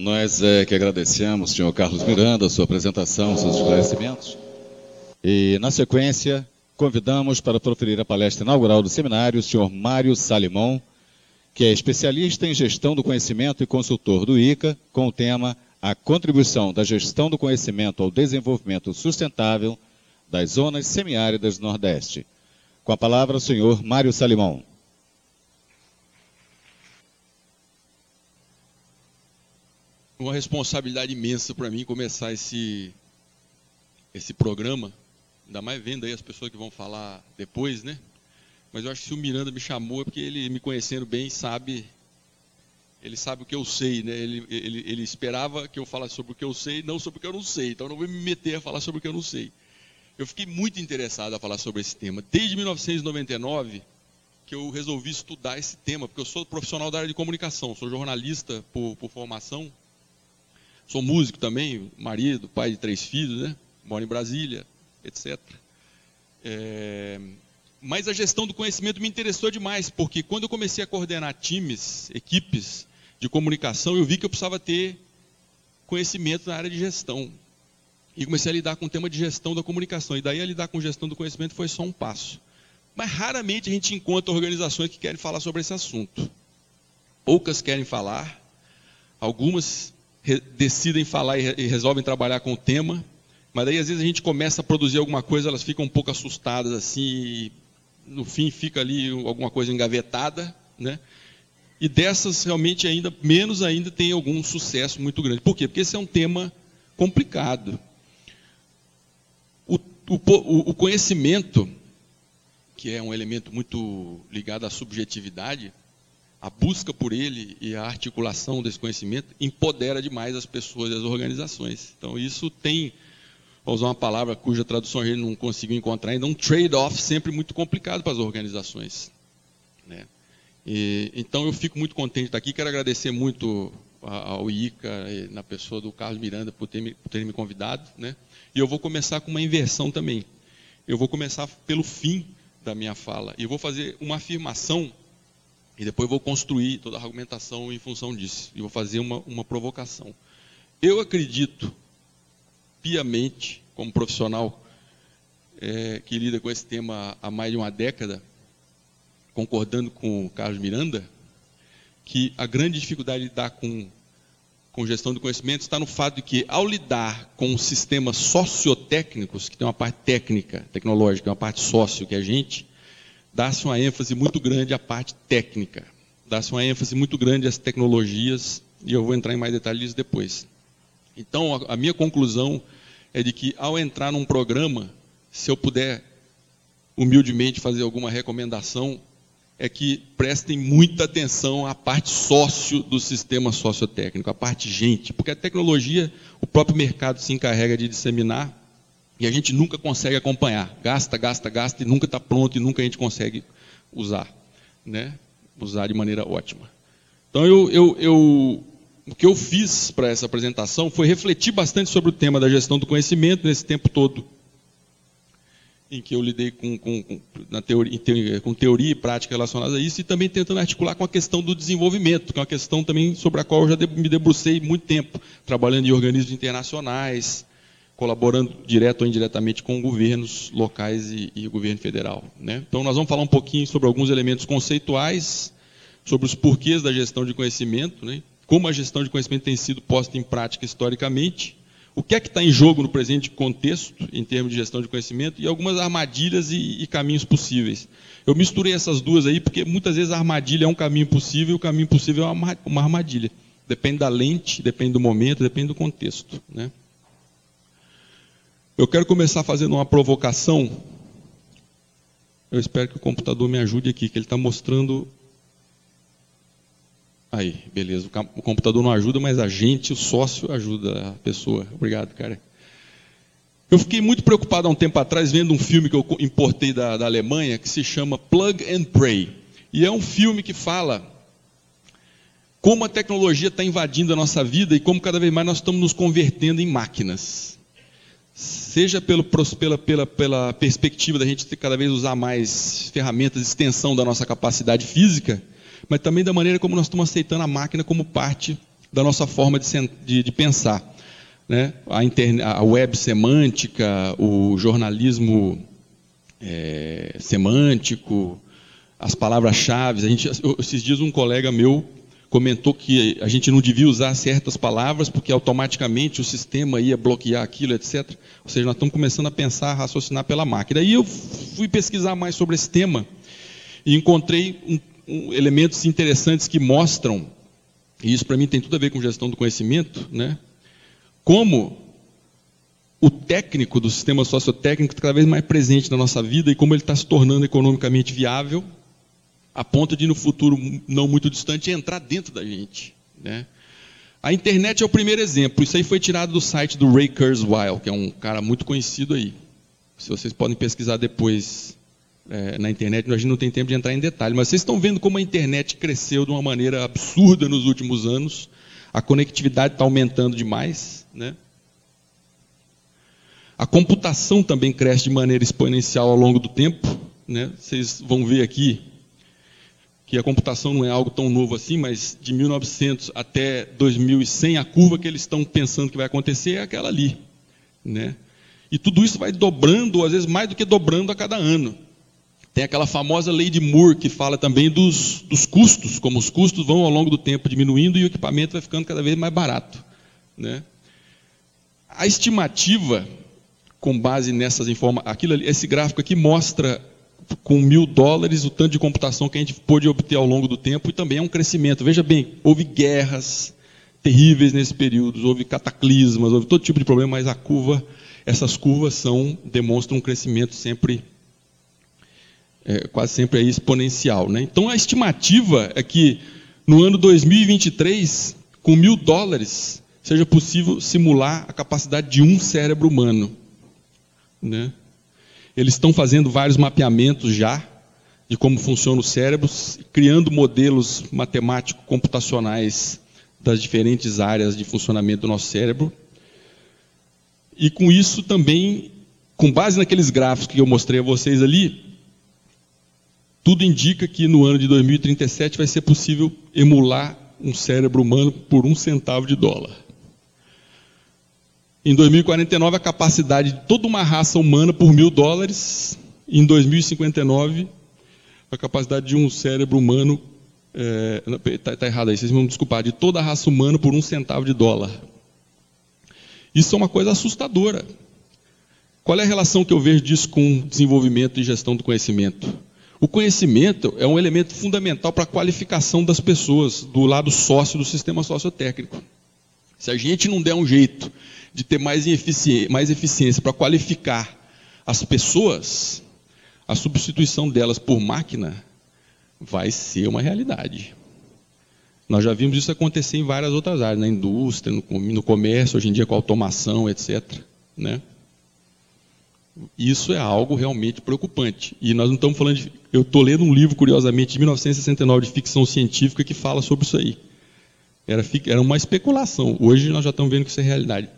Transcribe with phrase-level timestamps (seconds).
[0.00, 4.38] Nós é que agradecemos, senhor Carlos Miranda, a sua apresentação, seus esclarecimentos.
[5.22, 10.80] E, na sequência, convidamos para proferir a palestra inaugural do seminário o senhor Mário Salimão,
[11.52, 15.94] que é especialista em gestão do conhecimento e consultor do ICA, com o tema A
[15.94, 19.78] contribuição da gestão do conhecimento ao desenvolvimento sustentável
[20.30, 22.26] das zonas semiáridas do Nordeste.
[22.82, 24.69] Com a palavra, o senhor Mário Salimão.
[30.20, 32.92] Uma responsabilidade imensa para mim começar esse,
[34.12, 34.92] esse programa,
[35.46, 37.98] ainda mais vendo aí as pessoas que vão falar depois, né?
[38.70, 41.30] Mas eu acho que se o Miranda me chamou é porque ele, me conhecendo bem,
[41.30, 41.86] sabe
[43.02, 44.12] ele sabe o que eu sei, né?
[44.12, 47.20] Ele, ele, ele, esperava que eu falasse sobre o que eu sei, não sobre o
[47.22, 47.70] que eu não sei.
[47.70, 49.50] Então eu não vou me meter a falar sobre o que eu não sei.
[50.18, 52.22] Eu fiquei muito interessado a falar sobre esse tema.
[52.30, 53.80] Desde 1999
[54.44, 57.88] que eu resolvi estudar esse tema, porque eu sou profissional da área de comunicação, sou
[57.88, 59.72] jornalista por, por formação,
[60.90, 63.56] sou músico também, marido, pai de três filhos, né?
[63.84, 64.66] Moro em Brasília,
[65.04, 65.38] etc.
[66.44, 67.20] É,
[67.80, 72.10] mas a gestão do conhecimento me interessou demais, porque quando eu comecei a coordenar times,
[72.12, 72.88] equipes
[73.20, 74.98] de comunicação, eu vi que eu precisava ter
[75.86, 77.30] conhecimento na área de gestão.
[78.16, 80.16] E comecei a lidar com o tema de gestão da comunicação.
[80.16, 82.40] E daí a lidar com gestão do conhecimento foi só um passo.
[82.96, 86.28] Mas raramente a gente encontra organizações que querem falar sobre esse assunto.
[87.24, 88.42] Poucas querem falar,
[89.20, 89.94] algumas
[90.56, 93.04] decidem falar e resolvem trabalhar com o tema,
[93.52, 96.10] mas daí às vezes a gente começa a produzir alguma coisa, elas ficam um pouco
[96.10, 97.50] assustadas assim,
[98.06, 100.98] no fim fica ali alguma coisa engavetada, né?
[101.80, 105.40] E dessas realmente ainda menos ainda tem algum sucesso muito grande.
[105.40, 105.66] Por quê?
[105.66, 106.52] Porque esse é um tema
[106.96, 107.80] complicado.
[109.66, 111.66] O, o, o conhecimento,
[112.76, 115.72] que é um elemento muito ligado à subjetividade,
[116.40, 121.02] a busca por ele e a articulação desse conhecimento empodera demais as pessoas e as
[121.02, 121.94] organizações.
[121.98, 122.92] Então isso tem
[123.64, 127.30] vou usar uma palavra cuja tradução a gente não conseguiu encontrar ainda, um trade-off sempre
[127.30, 129.12] muito complicado para as organizações.
[129.86, 130.06] Né?
[130.66, 133.72] E, então eu fico muito contente de estar aqui, quero agradecer muito
[134.02, 137.86] ao ICA, na pessoa do Carlos Miranda, por ter, me, por ter me convidado.
[137.98, 138.16] Né?
[138.54, 140.24] E eu vou começar com uma inversão também.
[140.88, 142.26] Eu vou começar pelo fim
[142.64, 143.34] da minha fala.
[143.36, 144.90] E vou fazer uma afirmação
[145.80, 148.52] e depois vou construir toda a argumentação em função disso.
[148.54, 150.14] E vou fazer uma, uma provocação.
[150.82, 151.74] Eu acredito
[152.82, 154.62] piamente, como profissional
[155.58, 158.22] é, que lida com esse tema há mais de uma década,
[159.32, 161.02] concordando com o Carlos Miranda,
[162.04, 163.88] que a grande dificuldade de lidar com,
[164.72, 169.56] com gestão do conhecimento está no fato de que, ao lidar com sistemas sociotécnicos, que
[169.56, 172.68] tem uma parte técnica, tecnológica, uma parte sócio, que é a gente,
[173.32, 175.86] dá-se uma ênfase muito grande à parte técnica,
[176.26, 180.46] dá-se uma ênfase muito grande às tecnologias, e eu vou entrar em mais detalhes depois.
[181.16, 182.62] Então, a, minha conclusão
[183.12, 184.90] é de que, ao entrar num programa,
[185.30, 186.02] se eu puder
[186.96, 189.00] humildemente fazer alguma recomendação,
[189.58, 195.30] é que prestem muita atenção à parte sócio do sistema sociotécnico, a parte gente, porque
[195.30, 198.59] a tecnologia, o próprio mercado se encarrega de disseminar
[199.20, 200.74] e a gente nunca consegue acompanhar.
[200.82, 203.44] Gasta, gasta, gasta e nunca está pronto e nunca a gente consegue
[203.92, 204.26] usar,
[204.84, 205.14] né?
[205.60, 206.70] Usar de maneira ótima.
[207.28, 208.64] Então eu, eu, eu
[209.06, 212.78] o que eu fiz para essa apresentação foi refletir bastante sobre o tema da gestão
[212.78, 214.24] do conhecimento nesse tempo todo
[215.90, 217.20] em que eu lidei com, com, com,
[217.50, 221.08] na teoria, com teoria e prática relacionadas a isso, e também tentando articular com a
[221.08, 224.60] questão do desenvolvimento, que é uma questão também sobre a qual eu já me debrucei
[224.60, 227.44] muito tempo, trabalhando em organismos internacionais,
[228.00, 232.24] colaborando direto ou indiretamente com governos locais e, e governo federal.
[232.40, 232.64] Né?
[232.66, 235.52] Então, nós vamos falar um pouquinho sobre alguns elementos conceituais,
[236.02, 238.22] sobre os porquês da gestão de conhecimento, né?
[238.46, 241.58] como a gestão de conhecimento tem sido posta em prática historicamente,
[241.94, 244.88] o que é que está em jogo no presente contexto, em termos de gestão de
[244.88, 247.86] conhecimento, e algumas armadilhas e, e, caminhos possíveis.
[248.26, 251.56] Eu misturei essas duas aí, porque muitas vezes a armadilha é um caminho possível, e
[251.56, 253.30] o caminho possível é uma, uma armadilha.
[253.68, 256.40] Depende da lente, depende do momento, depende do contexto.
[256.48, 256.70] Né?
[258.80, 260.70] Eu quero começar fazendo uma provocação.
[262.50, 265.06] Eu espero que o computador me ajude aqui, que ele está mostrando
[267.30, 268.08] Aí, beleza.
[268.34, 271.66] O computador não ajuda, mas a gente, o sócio, ajuda a pessoa.
[271.74, 272.40] Obrigado, cara.
[273.70, 276.96] Eu fiquei muito preocupado há um tempo atrás vendo um filme que eu importei da,
[276.96, 279.28] da Alemanha que se chama Plug and Pray.
[279.74, 281.06] E é um filme que fala
[282.62, 285.82] como a tecnologia está invadindo a nossa vida e como cada vez mais nós estamos
[285.82, 287.59] nos convertendo em máquinas.
[288.70, 293.96] Seja pelo, pela, pela, pela perspectiva da gente cada vez usar mais ferramentas de extensão
[293.96, 295.42] da nossa capacidade física,
[295.88, 298.56] mas também da maneira como nós estamos aceitando a máquina como parte
[298.92, 299.66] da nossa forma de,
[300.06, 300.88] de, de pensar.
[301.48, 301.72] Né?
[301.88, 305.60] A, interne, a web semântica, o jornalismo
[306.40, 308.40] é, semântico,
[309.00, 310.16] as palavras-chave.
[310.60, 311.84] Esses dias um colega meu
[312.30, 317.42] comentou que a gente não devia usar certas palavras porque automaticamente o sistema ia bloquear
[317.42, 318.08] aquilo, etc.
[318.44, 320.80] Ou seja, nós estamos começando a pensar, a raciocinar pela máquina.
[320.80, 323.04] Aí eu fui pesquisar mais sobre esse tema
[323.84, 324.78] e encontrei um,
[325.08, 327.26] um, elementos interessantes que mostram,
[328.02, 330.38] e isso para mim tem tudo a ver com gestão do conhecimento, né?
[331.24, 331.78] como
[333.00, 336.74] o técnico do sistema sociotécnico está cada vez mais presente na nossa vida e como
[336.74, 338.62] ele está se tornando economicamente viável
[339.60, 340.58] a ponto de no futuro
[340.88, 342.94] não muito distante entrar dentro da gente.
[343.22, 343.44] Né?
[344.22, 345.62] A internet é o primeiro exemplo.
[345.62, 349.12] Isso aí foi tirado do site do Ray Kurzweil, que é um cara muito conhecido
[349.12, 349.34] aí.
[349.98, 351.76] Se vocês podem pesquisar depois
[352.30, 354.80] é, na internet, a gente não tem tempo de entrar em detalhe, mas vocês estão
[354.80, 358.48] vendo como a internet cresceu de uma maneira absurda nos últimos anos.
[358.94, 361.04] A conectividade está aumentando demais.
[361.12, 361.36] Né?
[363.58, 366.98] A computação também cresce de maneira exponencial ao longo do tempo.
[367.28, 367.52] Né?
[367.58, 368.88] Vocês vão ver aqui
[370.10, 374.64] que a computação não é algo tão novo assim, mas de 1900 até 2100, a
[374.64, 377.16] curva que eles estão pensando que vai acontecer é aquela ali.
[377.84, 378.16] Né?
[378.72, 381.76] E tudo isso vai dobrando, ou às vezes mais do que dobrando a cada ano.
[382.52, 386.66] Tem aquela famosa lei de Moore que fala também dos, dos custos, como os custos
[386.66, 389.78] vão ao longo do tempo diminuindo e o equipamento vai ficando cada vez mais barato.
[390.36, 390.60] Né?
[391.88, 393.06] A estimativa,
[393.78, 396.84] com base nessas informações, esse gráfico aqui mostra
[397.36, 400.56] com mil dólares o tanto de computação que a gente pôde obter ao longo do
[400.56, 401.84] tempo e também é um crescimento.
[401.84, 403.54] Veja bem, houve guerras
[404.02, 407.84] terríveis nesse período, houve cataclismas, houve todo tipo de problema, mas a curva,
[408.24, 411.02] essas curvas são demonstram um crescimento sempre
[412.64, 414.28] é, quase sempre exponencial.
[414.28, 414.42] Né?
[414.42, 416.20] Então a estimativa é que
[416.66, 423.30] no ano 2023, com mil dólares, seja possível simular a capacidade de um cérebro humano.
[424.40, 424.72] Né?
[425.56, 427.62] Eles estão fazendo vários mapeamentos já
[428.28, 429.50] de como funciona o cérebro,
[429.92, 433.00] criando modelos matemático-computacionais
[433.40, 435.92] das diferentes áreas de funcionamento do nosso cérebro.
[437.56, 438.92] E com isso também,
[439.36, 441.82] com base naqueles gráficos que eu mostrei a vocês ali,
[443.42, 448.64] tudo indica que no ano de 2037 vai ser possível emular um cérebro humano por
[448.64, 449.74] um centavo de dólar.
[451.82, 455.98] Em 2049, a capacidade de toda uma raça humana por mil dólares.
[456.28, 457.66] Em 2059,
[458.50, 460.20] a capacidade de um cérebro humano.
[461.46, 462.82] Está é, tá errado aí, vocês vão me desculpar.
[462.82, 464.90] De toda a raça humana por um centavo de dólar.
[466.54, 467.82] Isso é uma coisa assustadora.
[469.02, 472.52] Qual é a relação que eu vejo disso com desenvolvimento e gestão do conhecimento?
[473.00, 477.84] O conhecimento é um elemento fundamental para a qualificação das pessoas do lado sócio do
[477.86, 479.02] sistema sociotécnico.
[479.78, 481.10] Se a gente não der um jeito
[481.52, 484.38] de ter mais, eficiência, mais eficiência para qualificar
[484.86, 486.02] as pessoas,
[486.66, 488.64] a substituição delas por máquina
[489.40, 490.94] vai ser uma realidade.
[492.08, 495.88] Nós já vimos isso acontecer em várias outras áreas, na indústria, no, no comércio, hoje
[495.88, 497.22] em dia com automação, etc.
[497.76, 498.00] Né?
[499.78, 501.76] Isso é algo realmente preocupante.
[501.80, 502.72] E nós não estamos falando de.
[502.92, 506.96] Eu estou lendo um livro, curiosamente, de 1969, de ficção científica, que fala sobre isso
[506.96, 507.16] aí.
[508.08, 509.56] Era, era uma especulação.
[509.60, 511.08] Hoje nós já estamos vendo que isso é realidade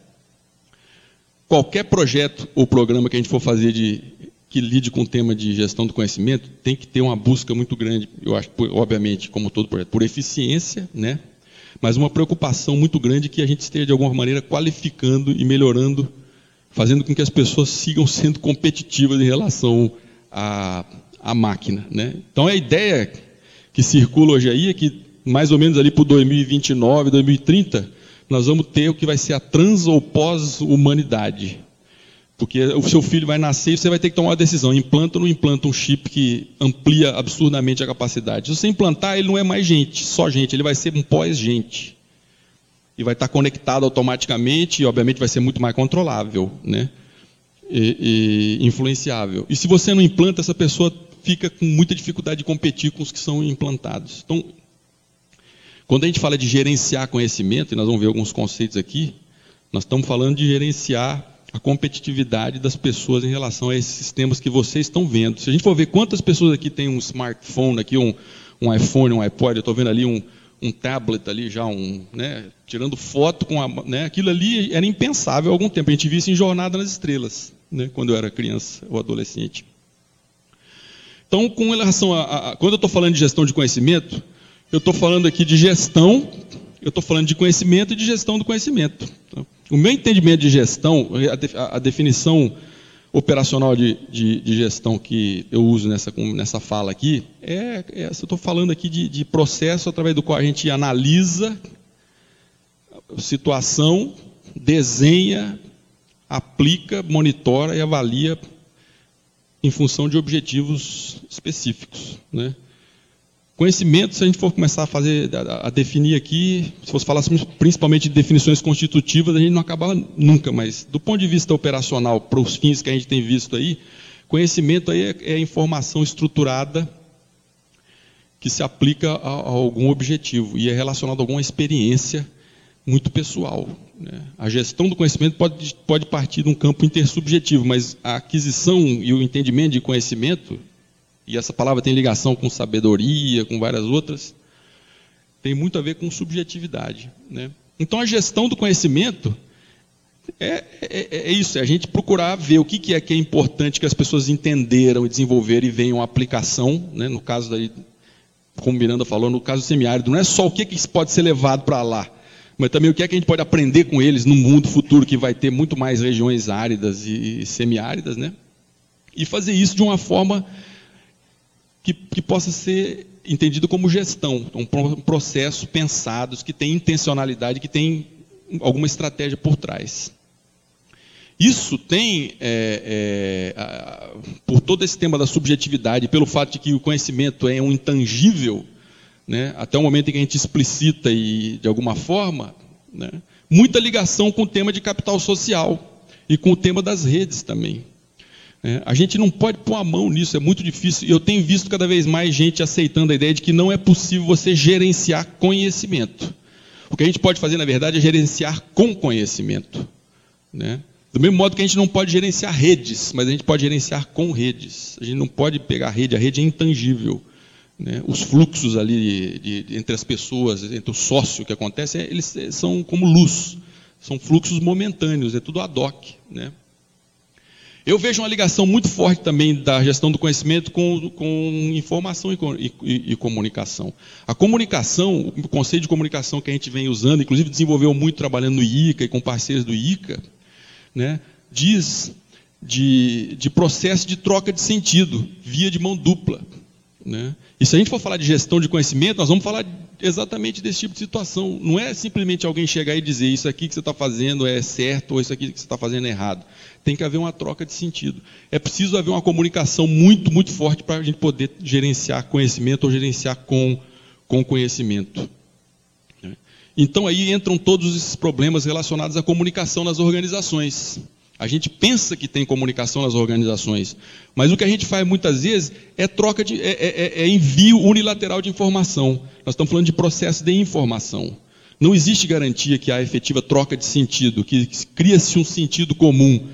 [1.52, 4.00] qualquer projeto ou programa que a gente for fazer de,
[4.48, 7.76] que lide com o tema de gestão do conhecimento tem que ter uma busca muito
[7.76, 11.18] grande, eu acho, obviamente, como todo projeto, por eficiência, né?
[11.78, 16.10] mas uma preocupação muito grande que a gente esteja, de alguma maneira, qualificando e melhorando,
[16.70, 19.92] fazendo com que as pessoas sigam sendo competitivas em relação
[20.30, 20.86] à,
[21.20, 21.86] à máquina.
[21.90, 22.14] Né?
[22.32, 23.12] Então, a ideia
[23.74, 27.90] que circula hoje aí é que, mais ou menos ali para 2029, 2030,
[28.32, 31.60] nós vamos ter o que vai ser a trans ou pós-humanidade.
[32.36, 35.18] Porque o seu filho vai nascer e você vai ter que tomar uma decisão: implanta
[35.18, 38.48] ou não implanta um chip que amplia absurdamente a capacidade?
[38.48, 41.96] Se você implantar, ele não é mais gente, só gente, ele vai ser um pós-gente.
[42.98, 46.90] E vai estar conectado automaticamente e, obviamente, vai ser muito mais controlável, né?
[47.70, 49.46] E, e influenciável.
[49.48, 53.12] E se você não implanta, essa pessoa fica com muita dificuldade de competir com os
[53.12, 54.22] que são implantados.
[54.24, 54.44] Então,
[55.92, 59.14] quando a gente fala de gerenciar conhecimento, e nós vamos ver alguns conceitos aqui,
[59.70, 61.22] nós estamos falando de gerenciar
[61.52, 65.38] a competitividade das pessoas em relação a esses sistemas que vocês estão vendo.
[65.38, 68.14] Se a gente for ver quantas pessoas aqui têm um smartphone, aqui um,
[68.58, 70.22] um iPhone, um iPod, eu estou vendo ali um,
[70.62, 75.50] um tablet ali já, um, né, tirando foto com a, né, aquilo ali era impensável
[75.50, 75.90] há algum tempo.
[75.90, 79.66] A gente via isso em Jornada nas Estrelas, né, quando eu era criança ou adolescente.
[81.28, 84.22] Então, com relação a, a quando eu estou falando de gestão de conhecimento,
[84.72, 86.28] eu estou falando aqui de gestão
[86.82, 89.08] eu estou falando de conhecimento e de gestão do conhecimento.
[89.70, 91.10] O meu entendimento de gestão,
[91.70, 92.56] a, definição
[93.12, 98.10] operacional de, de, de, gestão que eu uso nessa, nessa fala aqui, é, é eu
[98.10, 101.56] estou falando aqui de, de processo através do qual a gente analisa
[103.18, 104.12] situação,
[104.56, 105.58] desenha,
[106.28, 108.36] aplica, monitora e avalia
[109.62, 112.18] em função de objetivos específicos.
[112.32, 112.56] Né?
[113.62, 115.30] Conhecimento, se a gente for começar a fazer,
[115.62, 117.22] a, definir aqui, se fosse falar
[117.60, 122.20] principalmente de definições constitutivas, a gente não acaba nunca, mas do ponto de vista operacional,
[122.20, 123.78] para os fins que a gente tem visto aí,
[124.26, 126.92] conhecimento aí é, é informação estruturada
[128.40, 132.26] que se aplica a, a, algum objetivo e é relacionado a alguma experiência
[132.84, 133.68] muito pessoal.
[133.96, 134.22] Né?
[134.36, 139.14] A gestão do conhecimento pode, pode partir de um campo intersubjetivo, mas a aquisição e
[139.14, 140.58] o entendimento de conhecimento
[141.26, 144.34] e essa palavra tem ligação com sabedoria, com várias outras,
[145.42, 147.10] tem muito a ver com subjetividade.
[147.30, 147.50] Né?
[147.78, 149.34] Então a gestão do conhecimento
[150.38, 153.16] é, é, é, isso, é a gente procurar ver o que, que é que é
[153.16, 157.08] importante que as pessoas entenderam e desenvolveram e venham à aplicação, né?
[157.08, 157.70] no caso daí,
[158.56, 161.22] como Miranda falou, no caso do semiárido, não é só o que, que pode ser
[161.22, 162.08] levado para lá,
[162.56, 165.04] mas também o que é que a gente pode aprender com eles no mundo futuro
[165.04, 168.32] que vai ter muito mais regiões áridas e semiáridas, né?
[169.16, 170.46] E fazer isso de uma forma
[171.82, 174.64] que, que possa ser entendido como gestão, um
[175.00, 178.06] processo pensado, que tem intencionalidade, que tem
[178.60, 180.12] alguma estratégia por trás.
[181.38, 186.80] Isso tem, é, é, por todo esse tema da subjetividade, pelo fato de que o
[186.80, 188.64] conhecimento é um intangível,
[189.26, 192.54] né, até o momento em que a gente explicita e, de alguma forma,
[192.92, 193.10] né,
[193.48, 197.84] muita ligação com o tema de capital social e com o tema das redes também.
[198.64, 201.08] É, a gente não pode pôr a mão nisso, é muito difícil.
[201.08, 204.24] Eu tenho visto cada vez mais gente aceitando a ideia de que não é possível
[204.24, 206.32] você gerenciar conhecimento.
[206.88, 209.88] O que a gente pode fazer, na verdade, é gerenciar com conhecimento.
[210.52, 210.80] Né?
[211.12, 214.06] Do mesmo modo que a gente não pode gerenciar redes, mas a gente pode gerenciar
[214.06, 214.96] com redes.
[215.00, 217.20] A gente não pode pegar a rede, a rede é intangível.
[217.78, 218.02] Né?
[218.06, 222.82] Os fluxos ali de, de, entre as pessoas, entre o sócio que acontece, eles são
[222.84, 223.58] como luz.
[224.00, 226.14] São fluxos momentâneos, é tudo ad hoc.
[226.30, 226.52] Né?
[227.84, 232.38] Eu vejo uma ligação muito forte também da gestão do conhecimento com, com informação e,
[232.82, 233.92] e, e, comunicação.
[234.26, 238.56] A comunicação, o conceito de comunicação que a gente vem usando, inclusive desenvolveu muito trabalhando
[238.56, 240.22] no ICA e com parceiros do ICA,
[240.94, 241.18] né,
[241.50, 242.12] diz
[242.62, 246.40] de, de processo de troca de sentido, via de mão dupla.
[247.04, 247.34] Né?
[247.58, 249.64] E se a gente for falar de gestão de conhecimento, nós vamos falar
[250.02, 251.58] exatamente desse tipo de situação.
[251.62, 255.12] Não é simplesmente alguém chegar e dizer isso aqui que você está fazendo é certo
[255.12, 256.44] ou isso aqui que você está fazendo é errado.
[256.84, 258.20] Tem que haver uma troca de sentido.
[258.50, 262.90] É preciso haver uma comunicação muito, muito forte para a gente poder gerenciar conhecimento ou
[262.90, 263.78] gerenciar com,
[264.26, 265.30] com conhecimento.
[266.20, 266.36] Né?
[266.76, 270.98] Então aí entram todos esses problemas relacionados à comunicação nas organizações.
[271.42, 273.96] A gente pensa que tem comunicação nas organizações,
[274.32, 277.28] mas o que a gente faz muitas vezes é troca de, é, é, é, é
[277.28, 279.20] envio unilateral de informação.
[279.44, 281.36] Nós estamos falando de processo de informação.
[281.80, 286.46] Não existe garantia que há efetiva troca de sentido, que cria-se um sentido comum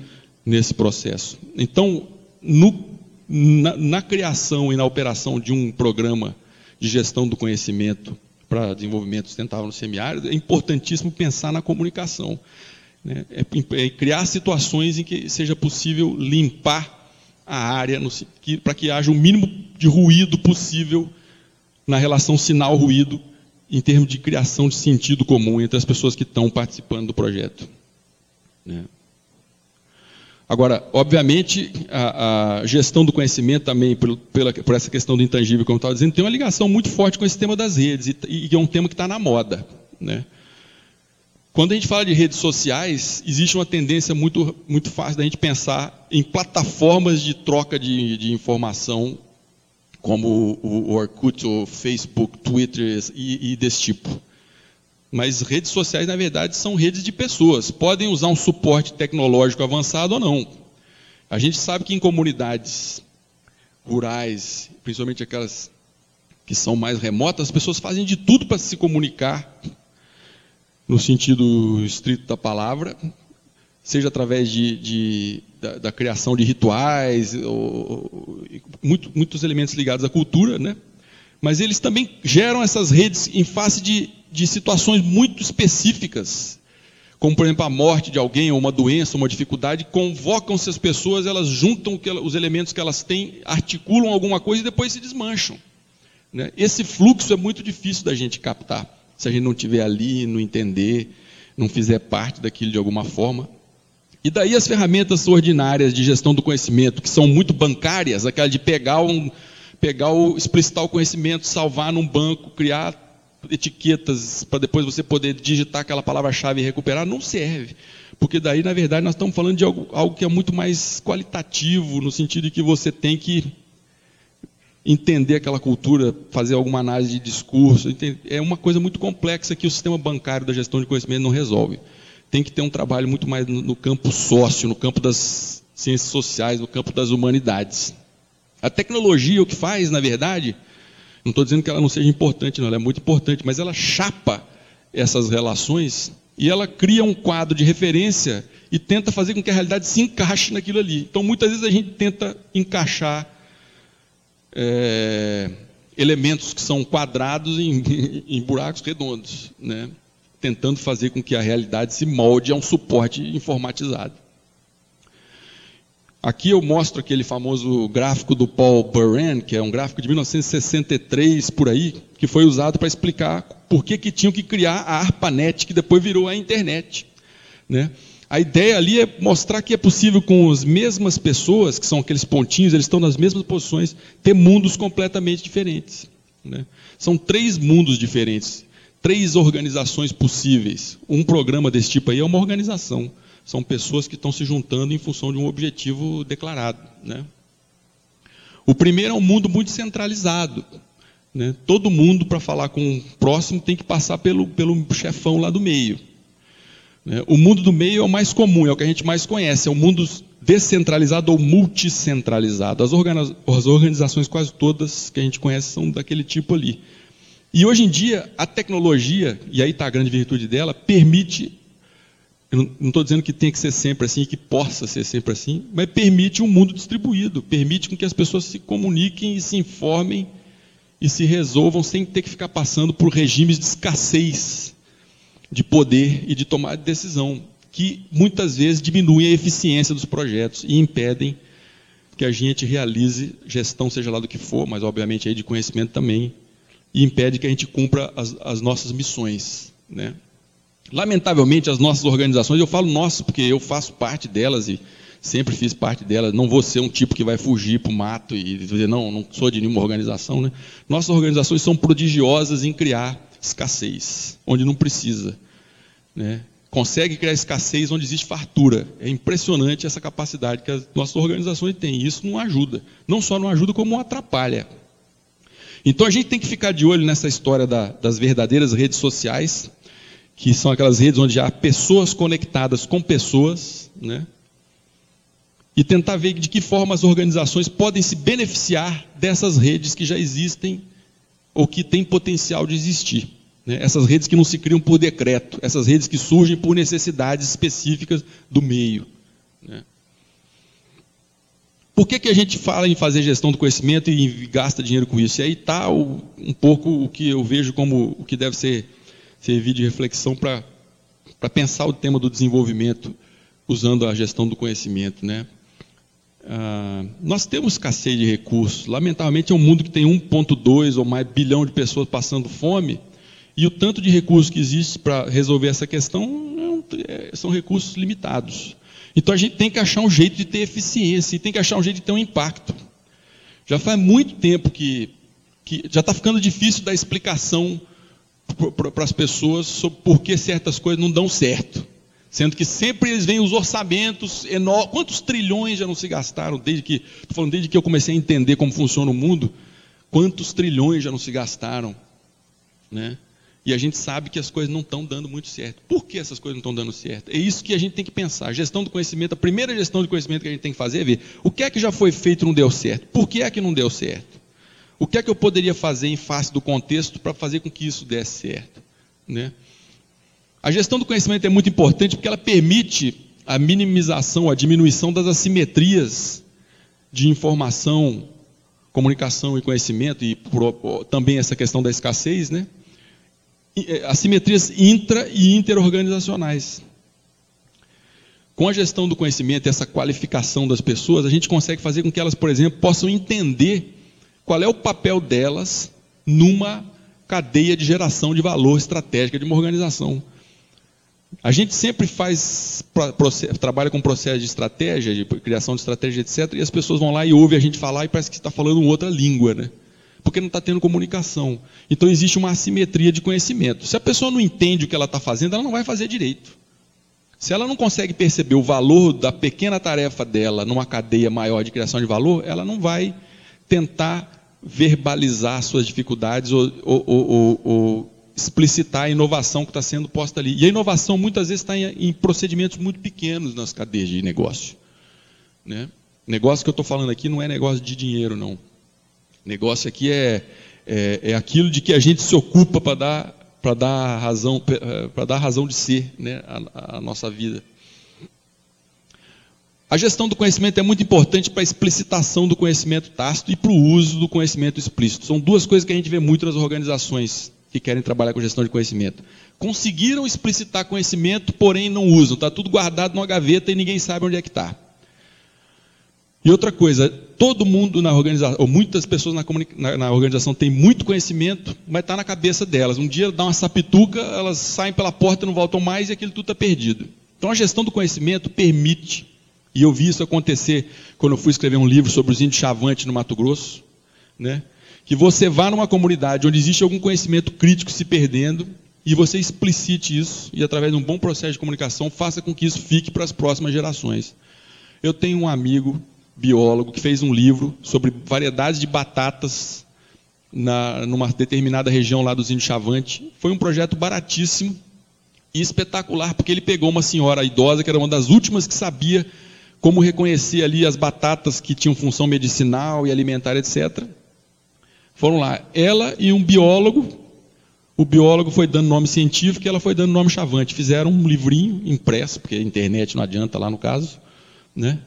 [0.43, 1.37] nesse processo.
[1.55, 2.07] Então,
[2.41, 2.73] no,
[3.29, 6.35] na, na criação e na operação de um programa
[6.79, 8.17] de gestão do conhecimento
[8.49, 12.39] para desenvolvimento sustentável no semiárido, é importantíssimo pensar na comunicação.
[13.03, 13.25] Né?
[13.29, 13.45] É,
[13.83, 16.97] é criar situações em que seja possível limpar
[17.45, 17.99] a área
[18.63, 21.09] para que haja o mínimo de ruído possível
[21.87, 23.19] na relação sinal-ruído
[23.71, 27.67] em termos de criação de sentido comum entre as pessoas que estão participando do projeto.
[28.65, 28.83] Né?
[30.47, 35.63] Agora, obviamente, a, a, gestão do conhecimento também, por, pela, por essa questão do intangível,
[35.63, 38.17] como eu estava dizendo, tem uma ligação muito forte com esse tema das redes, e,
[38.27, 39.65] e é um tema que está na moda.
[40.01, 40.25] Né?
[41.59, 45.35] Quando a gente fala de redes sociais, existe uma tendência muito, muito fácil da gente
[45.35, 49.17] pensar em plataformas de troca de, de informação,
[50.01, 54.21] como o, o Orkut, o Facebook, Twitter e, e desse tipo.
[55.11, 57.69] Mas redes sociais, na verdade, são redes de pessoas.
[57.69, 60.47] Podem usar um suporte tecnológico avançado ou não.
[61.29, 63.03] A gente sabe que em comunidades
[63.85, 65.69] rurais, principalmente aquelas
[66.45, 69.59] que são mais remotas, as pessoas fazem de tudo para se comunicar
[70.89, 72.97] no sentido estrito da palavra,
[73.83, 78.43] seja através de, de da, da, criação de rituais, ou,
[78.81, 80.75] muito, muitos elementos ligados à cultura, né?
[81.39, 86.57] mas eles também geram essas redes em face de, de situações muito específicas,
[87.19, 91.27] como por exemplo a morte de alguém, ou uma doença, uma dificuldade, convocam-se as pessoas,
[91.27, 95.57] elas juntam os elementos que elas têm, articulam alguma coisa e depois se desmancham.
[96.33, 96.51] Né?
[96.57, 100.39] Esse fluxo é muito difícil da gente captar se a gente não estiver ali, não
[100.39, 101.13] entender,
[101.57, 103.49] não fizer parte daquilo de alguma forma.
[104.23, 108.57] E daí as ferramentas ordinárias de gestão do conhecimento, que são muito bancárias, aquela de
[108.57, 109.29] pegar, um,
[109.79, 112.95] pegar o, explicitar o conhecimento, salvar num banco, criar
[113.51, 117.75] etiquetas para depois você poder digitar aquela palavra-chave e recuperar, não serve.
[118.17, 121.99] Porque daí, na verdade, nós estamos falando de algo, algo que é muito mais qualitativo,
[121.99, 123.51] no sentido de que você tem que
[124.91, 127.95] entender aquela cultura, fazer alguma análise de discurso.
[128.27, 131.79] É uma coisa muito complexa que o sistema bancário da gestão de conhecimento não resolve.
[132.31, 136.59] Tem que ter um trabalho muito mais no campo sócio, no campo das ciências sociais,
[136.59, 137.93] no campo das humanidades.
[138.63, 140.55] A tecnologia, o que faz, na verdade,
[141.23, 143.73] não estou dizendo que ela não seja importante, não, ela é muito importante, mas ela
[143.73, 144.43] chapa
[144.91, 149.53] essas relações e ela cria um quadro de referência e tenta fazer com que a
[149.53, 151.01] realidade se encaixe naquilo ali.
[151.01, 153.38] Então, muitas vezes a gente tenta encaixar
[154.55, 155.49] é,
[155.97, 157.83] elementos que são quadrados em,
[158.27, 159.89] em buracos redondos, né?
[160.41, 164.13] tentando fazer com que a realidade se molde a um suporte informatizado.
[166.21, 171.49] Aqui eu mostro aquele famoso gráfico do Paul Buran, que é um gráfico de 1963
[171.49, 175.65] por aí, que foi usado para explicar por que, que tinham que criar a ARPANET,
[175.65, 177.05] que depois virou a internet.
[177.69, 177.89] Né?
[178.29, 182.23] A ideia ali é mostrar que é possível com as mesmas pessoas, que são aqueles
[182.23, 186.07] pontinhos, eles estão nas mesmas posições, ter mundos completamente diferentes.
[186.45, 186.65] Né?
[186.97, 188.65] São três mundos diferentes,
[189.01, 190.97] três organizações possíveis.
[191.09, 193.11] Um programa desse tipo aí é uma organização
[193.49, 196.77] são pessoas que estão se juntando em função de um objetivo declarado.
[197.03, 197.25] Né?
[198.63, 200.63] O primeiro é um mundo muito centralizado.
[201.33, 201.55] Né?
[201.65, 205.59] Todo mundo, para falar com o próximo, tem que passar pelo, pelo chefão lá do
[205.59, 205.99] meio.
[207.09, 207.23] Né?
[207.25, 209.67] O mundo do meio é o mais comum, é o que a gente mais conhece,
[209.67, 210.07] é o mundo
[210.39, 212.83] descentralizado ou multicentralizado.
[212.83, 212.93] As
[213.65, 216.79] organizações quase todas que a gente conhece são daquele tipo ali.
[217.51, 221.57] E hoje em dia, a tecnologia, e aí está a grande virtude dela, permite
[222.51, 225.65] eu não estou dizendo que tem que ser sempre assim, que possa ser sempre assim,
[225.71, 230.27] mas permite um mundo distribuído, permite com que as pessoas se comuniquem e se informem
[230.99, 234.73] e se resolvam sem ter que ficar passando por regimes de escassez
[235.51, 240.63] de poder e de tomar de decisão, que muitas vezes diminuem a eficiência dos projetos
[240.67, 241.37] e impedem
[242.17, 245.91] que a gente realize gestão, seja lá do que for, mas obviamente aí de conhecimento
[245.91, 246.33] também,
[246.93, 249.71] e impede que a gente cumpra as, as nossas missões.
[249.89, 250.13] Né?
[250.91, 254.79] Lamentavelmente, as nossas organizações, eu falo nossas porque eu faço parte delas e
[255.21, 256.33] sempre fiz parte delas.
[256.33, 259.25] Não vou ser um tipo que vai fugir para o mato e dizer, não, não
[259.31, 260.41] sou de nenhuma organização.
[260.41, 260.51] Né?
[260.89, 265.37] Nossas organizações são prodigiosas em criar escassez, onde não precisa.
[266.15, 266.41] Né?
[266.69, 268.87] Consegue criar escassez onde existe fartura.
[268.99, 272.03] É impressionante essa capacidade que as nossas organizações têm.
[272.03, 272.81] Isso não ajuda.
[273.07, 274.67] Não só não ajuda, como atrapalha.
[275.83, 279.71] Então a gente tem que ficar de olho nessa história da, das verdadeiras redes sociais
[280.39, 284.25] que são aquelas redes onde há pessoas conectadas com pessoas, né?
[285.75, 290.17] E tentar ver de que forma as organizações podem se beneficiar dessas redes que já
[290.17, 290.81] existem
[291.53, 293.29] ou que têm potencial de existir.
[293.65, 293.77] Né?
[293.81, 298.23] Essas redes que não se criam por decreto, essas redes que surgem por necessidades específicas
[298.49, 299.05] do meio.
[299.61, 299.83] Né?
[301.99, 305.19] Por que, que a gente fala em fazer gestão do conhecimento e gasta dinheiro com
[305.19, 305.41] isso?
[305.41, 308.85] E aí está um pouco o que eu vejo como o que deve ser
[309.39, 310.63] servir de reflexão para
[311.53, 313.13] pensar o tema do desenvolvimento
[313.67, 315.25] usando a gestão do conhecimento.
[315.25, 315.45] Né?
[316.45, 318.85] Ah, nós temos escassez de recursos.
[318.85, 322.99] Lamentavelmente, é um mundo que tem 1,2 ou mais bilhão de pessoas passando fome,
[323.55, 328.75] e o tanto de recursos que existe para resolver essa questão é, são recursos limitados.
[329.15, 331.77] Então a gente tem que achar um jeito de ter eficiência e tem que achar
[331.77, 332.73] um jeito de ter um impacto.
[333.65, 335.09] Já faz muito tempo que,
[335.65, 337.79] que já está ficando difícil dar explicação
[338.93, 341.85] para as pessoas sobre por que certas coisas não dão certo.
[342.29, 344.91] Sendo que sempre eles veem os orçamentos enormes.
[344.91, 346.95] Quantos trilhões já não se gastaram desde que.
[347.21, 349.51] Estou falando desde que eu comecei a entender como funciona o mundo.
[350.11, 351.95] Quantos trilhões já não se gastaram?
[352.91, 353.17] Né?
[353.65, 355.81] E a gente sabe que as coisas não estão dando muito certo.
[355.87, 357.29] Por que essas coisas não estão dando certo?
[357.29, 358.47] É isso que a gente tem que pensar.
[358.47, 361.01] A gestão do conhecimento, a primeira gestão de conhecimento que a gente tem que fazer
[361.01, 363.07] é ver o que é que já foi feito e não deu certo.
[363.07, 364.39] Por que é que não deu certo?
[364.97, 367.85] O que é que eu poderia fazer em face do contexto para fazer com que
[367.85, 368.81] isso desse certo?
[369.27, 369.51] Né?
[370.61, 375.25] A gestão do conhecimento é muito importante porque ela permite a minimização, a diminuição das
[375.25, 376.43] assimetrias
[377.11, 378.27] de informação,
[378.91, 382.67] comunicação e conhecimento, e por, também essa questão da escassez, né?
[383.75, 386.81] É, assimetrias intra e interorganizacionais.
[388.55, 392.11] Com a gestão do conhecimento e essa qualificação das pessoas, a gente consegue fazer com
[392.11, 393.95] que elas, por exemplo, possam entender
[394.45, 395.89] qual é o papel delas
[396.25, 396.83] numa
[397.25, 400.21] cadeia de geração de valor estratégica de uma organização.
[401.43, 402.83] A gente sempre faz
[403.59, 406.53] trabalha com processo de estratégia, de criação de estratégia, etc.
[406.53, 408.81] E as pessoas vão lá e ouvem a gente falar e parece que está falando
[408.83, 409.69] outra língua, né?
[410.23, 411.59] Porque não está tendo comunicação.
[411.89, 413.85] Então existe uma assimetria de conhecimento.
[413.85, 416.57] Se a pessoa não entende o que ela está fazendo, ela não vai fazer direito.
[417.37, 421.71] Se ela não consegue perceber o valor da pequena tarefa dela numa cadeia maior de
[421.71, 423.15] criação de valor, ela não vai
[423.67, 424.29] tentar
[424.61, 430.55] verbalizar suas dificuldades ou, ou, ou, ou explicitar a inovação que está sendo posta ali.
[430.55, 434.75] E a inovação muitas vezes está em, em procedimentos muito pequenos nas cadeias de negócio.
[435.65, 435.89] Né?
[436.25, 438.57] Negócio que eu estou falando aqui não é negócio de dinheiro, não.
[439.45, 440.45] Negócio aqui é,
[440.85, 444.61] é, é aquilo de que a gente se ocupa para dar para dar razão
[445.13, 447.61] para dar razão de ser, né, a, a nossa vida.
[449.89, 453.71] A gestão do conhecimento é muito importante para a explicitação do conhecimento tácito e para
[453.71, 455.25] o uso do conhecimento explícito.
[455.25, 458.63] São duas coisas que a gente vê muito nas organizações que querem trabalhar com gestão
[458.63, 459.23] de conhecimento.
[459.57, 462.35] Conseguiram explicitar conhecimento, porém não usam.
[462.35, 464.75] Está tudo guardado numa gaveta e ninguém sabe onde é que está.
[466.43, 470.69] E outra coisa, todo mundo na organização, ou muitas pessoas na, na, na organização têm
[470.69, 472.97] muito conhecimento, mas está na cabeça delas.
[472.97, 476.31] Um dia dá uma sapituca, elas saem pela porta e não voltam mais e aquilo
[476.31, 477.07] tudo está perdido.
[477.37, 479.27] Então a gestão do conhecimento permite,
[479.75, 483.05] e eu vi isso acontecer quando eu fui escrever um livro sobre os índios chavantes
[483.05, 483.83] no Mato Grosso,
[484.37, 484.63] né?
[485.05, 488.67] Que você vá numa comunidade onde existe algum conhecimento crítico se perdendo
[489.05, 492.65] e você explicite isso e através de um bom processo de comunicação faça com que
[492.65, 494.35] isso fique para as próximas gerações.
[495.01, 496.01] Eu tenho um amigo
[496.35, 499.85] biólogo que fez um livro sobre variedades de batatas
[500.51, 503.31] na, numa determinada região lá dos Índios Chavante.
[503.39, 504.77] Foi um projeto baratíssimo
[505.53, 509.25] e espetacular, porque ele pegou uma senhora idosa, que era uma das últimas que sabia
[509.81, 514.03] como reconhecer ali as batatas que tinham função medicinal e alimentar, etc.
[515.19, 517.05] Foram lá, ela e um biólogo.
[517.97, 520.73] O biólogo foi dando nome científico e ela foi dando nome chavante.
[520.73, 524.17] Fizeram um livrinho impresso, porque a internet não adianta lá no caso,
[524.73, 524.97] né?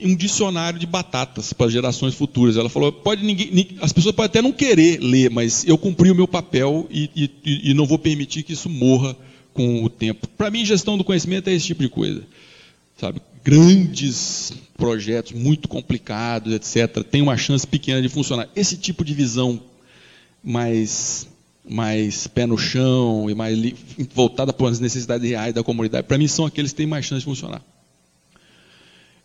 [0.00, 2.56] Um dicionário de batatas para gerações futuras.
[2.56, 6.14] Ela falou: pode ninguém, as pessoas podem até não querer ler, mas eu cumpri o
[6.14, 7.10] meu papel e,
[7.44, 9.14] e, e não vou permitir que isso morra
[9.52, 10.26] com o tempo.
[10.28, 12.22] Para mim, gestão do conhecimento é esse tipo de coisa,
[12.96, 13.20] sabe?
[13.46, 18.48] Grandes projetos muito complicados, etc., tem uma chance pequena de funcionar.
[18.56, 19.62] Esse tipo de visão
[20.42, 21.28] mais,
[21.64, 23.56] mais pé no chão e mais
[24.12, 27.20] voltada para as necessidades reais da comunidade, para mim são aqueles que têm mais chance
[27.20, 27.62] de funcionar.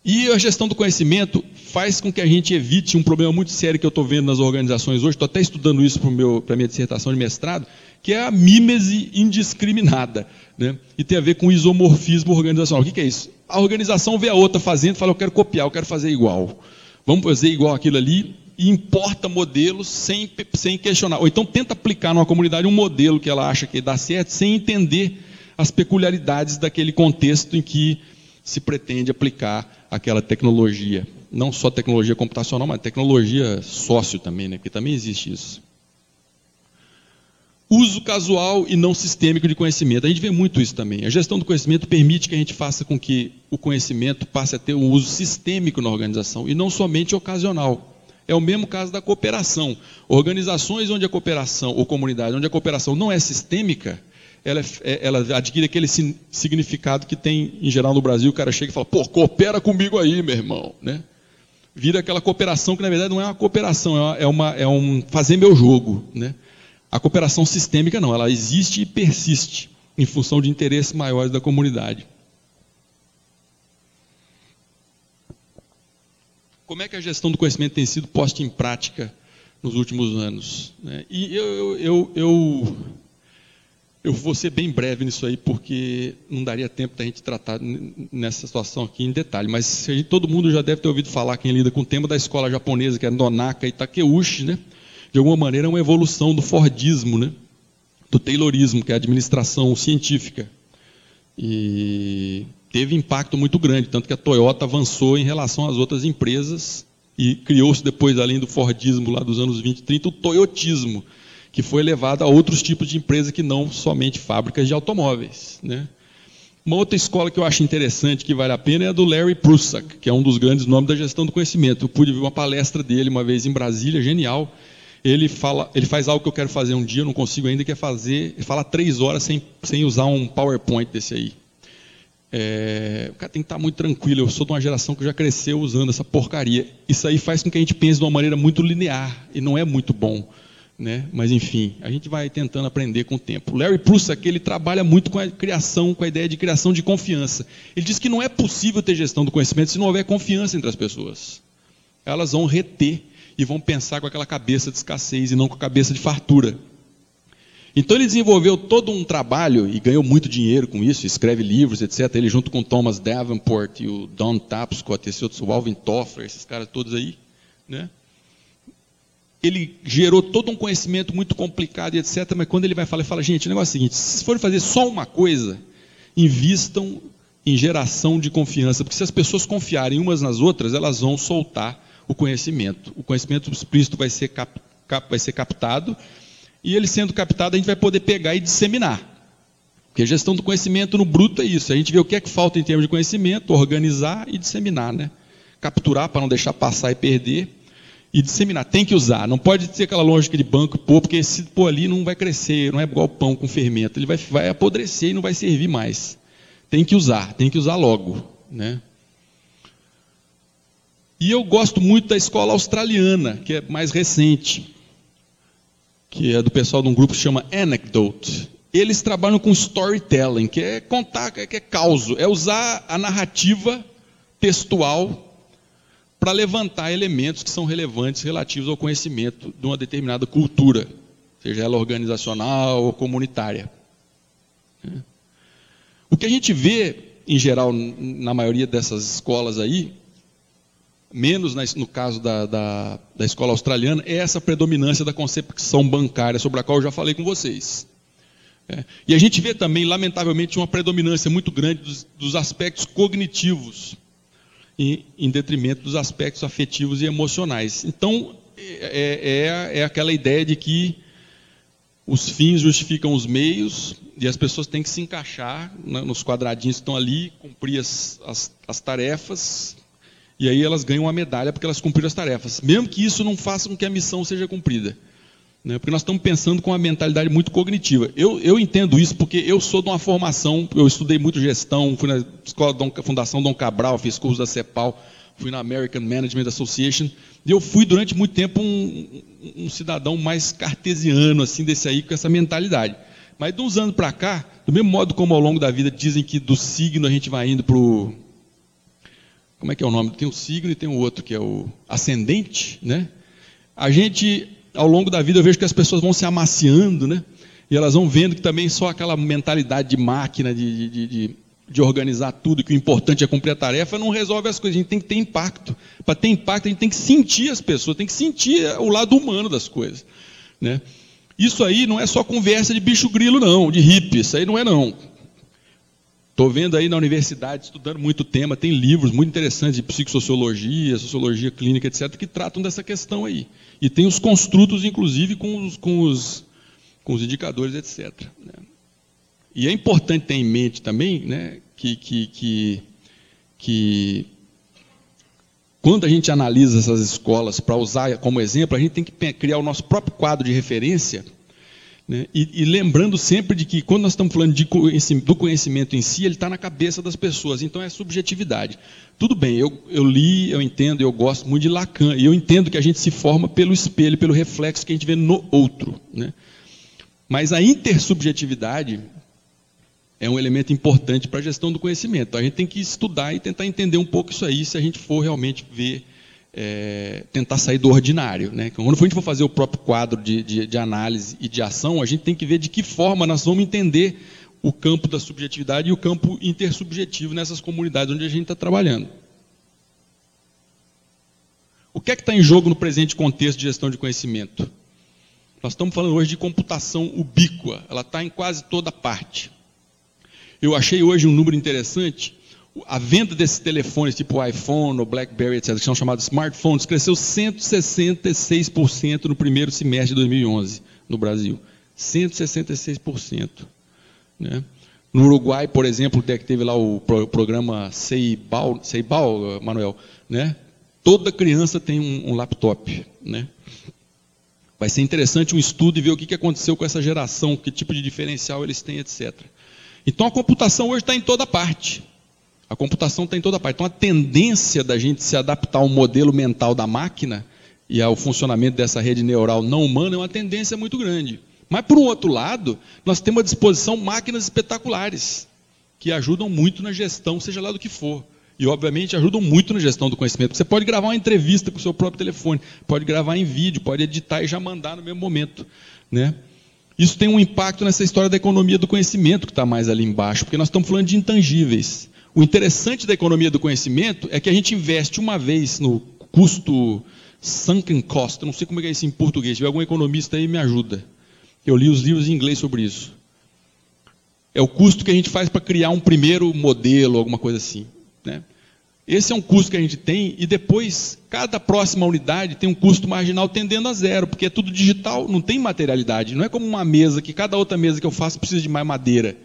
[0.04, 3.78] E a gestão do conhecimento faz com que a gente evite um problema muito sério
[3.78, 7.12] que eu estou vendo nas organizações hoje, estou até estudando isso para a minha dissertação
[7.12, 7.66] de mestrado,
[8.00, 10.28] que é a mímese indiscriminada.
[10.56, 10.78] Né?
[10.96, 12.82] E tem a ver com isomorfismo organizacional.
[12.82, 13.30] O que, que é isso?
[13.52, 16.58] A organização vê a outra fazendo fala, eu quero copiar, eu quero fazer igual.
[17.06, 21.18] Vamos fazer igual aquilo ali e importa modelos sem, sem questionar.
[21.18, 24.54] Ou então tenta aplicar numa comunidade um modelo que ela acha que dá certo, sem
[24.54, 25.18] entender
[25.56, 27.98] as peculiaridades daquele contexto em que
[28.42, 31.06] se pretende aplicar aquela tecnologia.
[31.30, 34.56] Não só tecnologia computacional, mas tecnologia sócio também, né?
[34.56, 35.62] porque também existe isso.
[37.74, 40.04] Uso casual e não sistêmico de conhecimento.
[40.04, 41.06] A gente vê muito isso também.
[41.06, 44.58] A gestão do conhecimento permite que a gente faça com que o conhecimento passe a
[44.58, 47.96] ter um uso sistêmico na organização e não somente ocasional.
[48.28, 49.74] É o mesmo caso da cooperação.
[50.06, 53.98] Organizações onde a cooperação, ou comunidades onde a cooperação não é sistêmica,
[54.44, 55.88] ela, é, é, ela adquire aquele
[56.30, 59.98] significado que tem, em geral, no Brasil, o cara chega e fala, pô, coopera comigo
[59.98, 60.74] aí, meu irmão.
[60.82, 61.02] Né?
[61.74, 65.02] Vira aquela cooperação que, na verdade, não é uma cooperação, é, uma, é, é um
[65.08, 66.04] fazer meu jogo.
[66.14, 66.34] Né?
[66.92, 72.06] A cooperação sistêmica não, ela existe e persiste em função de interesses maiores da comunidade.
[76.66, 79.12] Como é que a gestão do conhecimento tem sido posta em prática
[79.62, 80.74] nos últimos anos?
[80.82, 81.06] Né?
[81.08, 82.76] E eu, eu, eu
[84.04, 87.60] eu vou ser bem breve nisso aí, porque não daria tempo da gente tratar
[88.10, 89.48] nessa situação aqui em detalhe.
[89.48, 92.50] Mas todo mundo já deve ter ouvido falar, quem lida com o tema da escola
[92.50, 94.58] japonesa, que é Nonaka e Takeuchi, né?
[95.12, 97.30] De alguma maneira é uma evolução do Fordismo, né?
[98.10, 100.50] Do Taylorismo, que é a administração científica.
[101.36, 106.86] E teve impacto muito grande, tanto que a Toyota avançou em relação às outras empresas
[107.16, 111.04] e criou-se depois, além do Fordismo lá dos anos 20 e 30, o Toyotismo,
[111.52, 115.58] que foi levado a outros tipos de empresas que não somente fábricas de automóveis.
[115.62, 115.86] Né?
[116.64, 119.34] Uma outra escola que eu acho interessante, que vale a pena, é a do Larry
[119.34, 121.84] Prusak, que é um dos grandes nomes da gestão do conhecimento.
[121.84, 124.50] Eu pude ver uma palestra dele uma vez em Brasília, genial.
[125.04, 127.64] Ele, fala, ele faz algo que eu quero fazer um dia, eu não consigo ainda,
[127.64, 131.32] que é fazer, ele fala três horas sem, sem usar um PowerPoint desse aí.
[132.34, 134.22] É, o cara tem que estar muito tranquilo.
[134.22, 136.66] Eu sou de uma geração que já cresceu usando essa porcaria.
[136.88, 139.58] Isso aí faz com que a gente pense de uma maneira muito linear e não
[139.58, 140.26] é muito bom.
[140.78, 141.06] né?
[141.12, 143.56] Mas enfim, a gente vai tentando aprender com o tempo.
[143.56, 147.46] Larry Prusak ele trabalha muito com a criação, com a ideia de criação de confiança.
[147.76, 150.68] Ele diz que não é possível ter gestão do conhecimento se não houver confiança entre
[150.68, 151.42] as pessoas.
[152.04, 153.02] Elas vão reter
[153.36, 156.58] e vão pensar com aquela cabeça de escassez e não com a cabeça de fartura.
[157.74, 162.14] Então ele desenvolveu todo um trabalho e ganhou muito dinheiro com isso, escreve livros, etc.
[162.14, 166.44] Ele junto com Thomas Davenport e o Don Tapscott, esse outro, o Alvin Toffler, esses
[166.44, 167.16] caras todos aí,
[167.66, 167.88] né?
[169.42, 172.32] ele gerou todo um conhecimento muito complicado etc.
[172.36, 174.40] Mas quando ele vai falar, ele fala, gente, o negócio é o seguinte: se forem
[174.40, 175.58] fazer só uma coisa,
[176.16, 177.00] invistam
[177.44, 181.82] em geração de confiança, porque se as pessoas confiarem umas nas outras, elas vão soltar
[182.08, 182.92] o conhecimento.
[182.96, 185.96] O conhecimento explícito vai ser, cap, cap, vai ser captado,
[186.62, 189.00] e ele sendo captado, a gente vai poder pegar e disseminar.
[189.88, 191.72] Porque a gestão do conhecimento no bruto é isso.
[191.72, 194.92] A gente vê o que é que falta em termos de conhecimento, organizar e disseminar,
[194.92, 195.10] né?
[195.60, 197.48] Capturar para não deixar passar e perder
[198.12, 198.64] e disseminar.
[198.64, 199.26] Tem que usar.
[199.26, 202.72] Não pode ser aquela lógica de banco pôr, porque se pôr ali não vai crescer,
[202.72, 203.98] não é igual pão com fermento.
[203.98, 206.18] Ele vai, vai apodrecer e não vai servir mais.
[206.70, 208.22] Tem que usar, tem que usar logo.
[208.50, 208.80] Né?
[211.22, 214.74] E eu gosto muito da escola australiana, que é mais recente,
[216.10, 218.48] que é do pessoal de um grupo que chama Anecdote.
[218.74, 223.84] Eles trabalham com storytelling, que é contar, que é caos, é usar a narrativa
[224.40, 225.32] textual
[226.18, 230.88] para levantar elementos que são relevantes relativos ao conhecimento de uma determinada cultura,
[231.40, 233.70] seja ela organizacional ou comunitária.
[236.10, 236.96] O que a gente vê,
[237.28, 240.01] em geral, na maioria dessas escolas aí,
[241.12, 246.60] menos no caso da, da, da escola australiana, é essa predominância da concepção bancária, sobre
[246.60, 247.86] a qual eu já falei com vocês.
[248.68, 248.84] É.
[249.06, 253.96] E a gente vê também, lamentavelmente, uma predominância muito grande dos, dos aspectos cognitivos
[254.78, 257.84] em, em detrimento dos aspectos afetivos e emocionais.
[257.84, 260.96] Então, é, é, é aquela ideia de que
[262.06, 266.76] os fins justificam os meios e as pessoas têm que se encaixar né, nos quadradinhos
[266.76, 269.76] que estão ali, cumprir as, as, as, tarefas,
[270.42, 273.36] e aí elas ganham uma medalha porque elas cumpriram as tarefas, mesmo que isso não
[273.36, 274.98] faça com que a missão seja cumprida.
[275.64, 275.78] Né?
[275.78, 278.10] Porque nós estamos pensando com uma mentalidade muito cognitiva.
[278.16, 282.08] Eu, eu entendo isso porque eu sou de uma formação, eu estudei muito gestão, fui
[282.08, 285.00] na escola Dom, Fundação Dom Cabral, fiz curso da CEPAL,
[285.36, 287.08] fui na American Management Association,
[287.46, 289.22] e eu fui durante muito tempo um,
[289.56, 292.96] um cidadão mais cartesiano, assim, desse aí, com essa mentalidade.
[293.38, 296.24] Mas de uns anos para cá, do mesmo modo como ao longo da vida dizem
[296.24, 298.12] que do signo a gente vai indo para o.
[299.62, 300.10] Como é que é o nome?
[300.10, 303.06] Tem o signo e tem o outro, que é o ascendente, né?
[303.76, 307.22] A gente ao longo da vida eu vejo que as pessoas vão se amaciando, né?
[307.70, 311.36] E elas vão vendo que também só aquela mentalidade de máquina, de, de, de,
[311.68, 314.74] de organizar tudo, que o importante é cumprir a tarefa, não resolve as coisas.
[314.74, 315.76] A gente tem que ter impacto.
[316.04, 319.16] Para ter impacto, a gente tem que sentir as pessoas, tem que sentir o lado
[319.16, 320.04] humano das coisas.
[320.60, 320.80] Né?
[321.38, 324.58] Isso aí não é só conversa de bicho grilo, não, de hippie, isso aí não
[324.58, 324.92] é não.
[326.32, 331.50] Estou vendo aí na universidade, estudando muito tema, tem livros muito interessantes de psicossociologia, sociologia
[331.50, 333.46] clínica, etc., que tratam dessa questão aí.
[333.82, 336.42] E tem os construtos, inclusive, com os, com os,
[337.04, 338.26] com os indicadores, etc.
[338.42, 338.54] Né?
[339.54, 342.82] E é importante ter em mente também né, que, que, que,
[343.58, 344.26] que
[345.82, 349.58] quando a gente analisa essas escolas para usar como exemplo, a gente tem que criar
[349.58, 351.26] o nosso próprio quadro de referência
[352.12, 352.26] né?
[352.34, 354.68] E, e, lembrando sempre de que quando nós estamos falando de,
[355.24, 358.78] do conhecimento em si, ele está na cabeça das pessoas, então é subjetividade.
[359.18, 362.70] Tudo bem, eu, eu, li, eu entendo, eu gosto muito de Lacan, e eu entendo
[362.70, 365.98] que a gente se forma pelo espelho, pelo reflexo que a gente vê no outro.
[366.12, 366.34] Né?
[367.26, 369.00] Mas a intersubjetividade
[370.20, 372.36] é um elemento importante para a gestão do conhecimento.
[372.36, 374.98] A gente tem que estudar e tentar entender um pouco isso aí, se a gente
[374.98, 376.04] for realmente ver
[376.52, 378.52] é, tentar sair do ordinário.
[378.52, 378.70] Né?
[378.70, 382.02] Quando a gente for fazer o próprio quadro de, de, de, análise e de ação,
[382.02, 384.20] a gente tem que ver de que forma nós vamos entender
[384.62, 389.08] o campo da subjetividade e o campo intersubjetivo nessas comunidades onde a gente está trabalhando.
[391.94, 394.70] O que é que está em jogo no presente contexto de gestão de conhecimento?
[395.62, 399.50] Nós estamos falando hoje de computação ubíqua, ela está em quase toda parte.
[400.60, 402.34] Eu achei hoje um número interessante
[402.86, 409.26] a venda desses telefones tipo iPhone ou BlackBerry, etc., que são chamados smartphones, cresceu 166%
[409.26, 411.58] no primeiro semestre de 2011 no Brasil.
[411.96, 413.50] 166%.
[414.40, 414.64] Né?
[415.12, 419.96] No Uruguai, por exemplo, teve lá o programa Ceibal, Ceibal Manuel,
[420.28, 420.56] né?
[421.04, 423.46] Toda criança tem um, um laptop, né?
[424.78, 427.92] Vai ser interessante um estudo e ver o que aconteceu com essa geração, que tipo
[427.92, 429.34] de diferencial eles têm, etc.
[430.06, 432.02] Então a computação hoje está em toda parte.
[432.72, 433.76] A computação está em toda parte.
[433.76, 437.44] Então, a tendência da gente se adaptar ao modelo mental da máquina
[437.86, 441.38] e ao funcionamento dessa rede neural não humana é uma tendência muito grande.
[441.68, 445.46] Mas, por um outro lado, nós temos à disposição máquinas espetaculares,
[445.98, 448.24] que ajudam muito na gestão, seja lá do que for.
[448.58, 450.56] E, obviamente, ajudam muito na gestão do conhecimento.
[450.56, 454.02] Você pode gravar uma entrevista com o seu próprio telefone, pode gravar em vídeo, pode
[454.02, 455.66] editar e já mandar no mesmo momento.
[456.10, 456.34] Né?
[456.98, 460.46] Isso tem um impacto nessa história da economia do conhecimento que está mais ali embaixo,
[460.46, 462.10] porque nós estamos falando de intangíveis.
[462.34, 467.02] O interessante da economia do conhecimento é que a gente investe uma vez no custo
[467.40, 470.48] sunken cost, não sei como é, é isso em português, se tiver algum economista aí
[470.48, 471.04] me ajuda.
[471.66, 473.12] Eu li os livros em inglês sobre isso.
[474.54, 477.86] É o custo que a gente faz para criar um primeiro modelo, alguma coisa assim.
[478.24, 478.42] Né?
[479.06, 482.74] Esse é um custo que a gente tem, e depois, cada próxima unidade tem um
[482.74, 486.34] custo marginal tendendo a zero, porque é tudo digital, não tem materialidade.
[486.34, 488.86] Não é como uma mesa, que cada outra mesa que eu faço precisa de mais
[488.86, 489.36] madeira.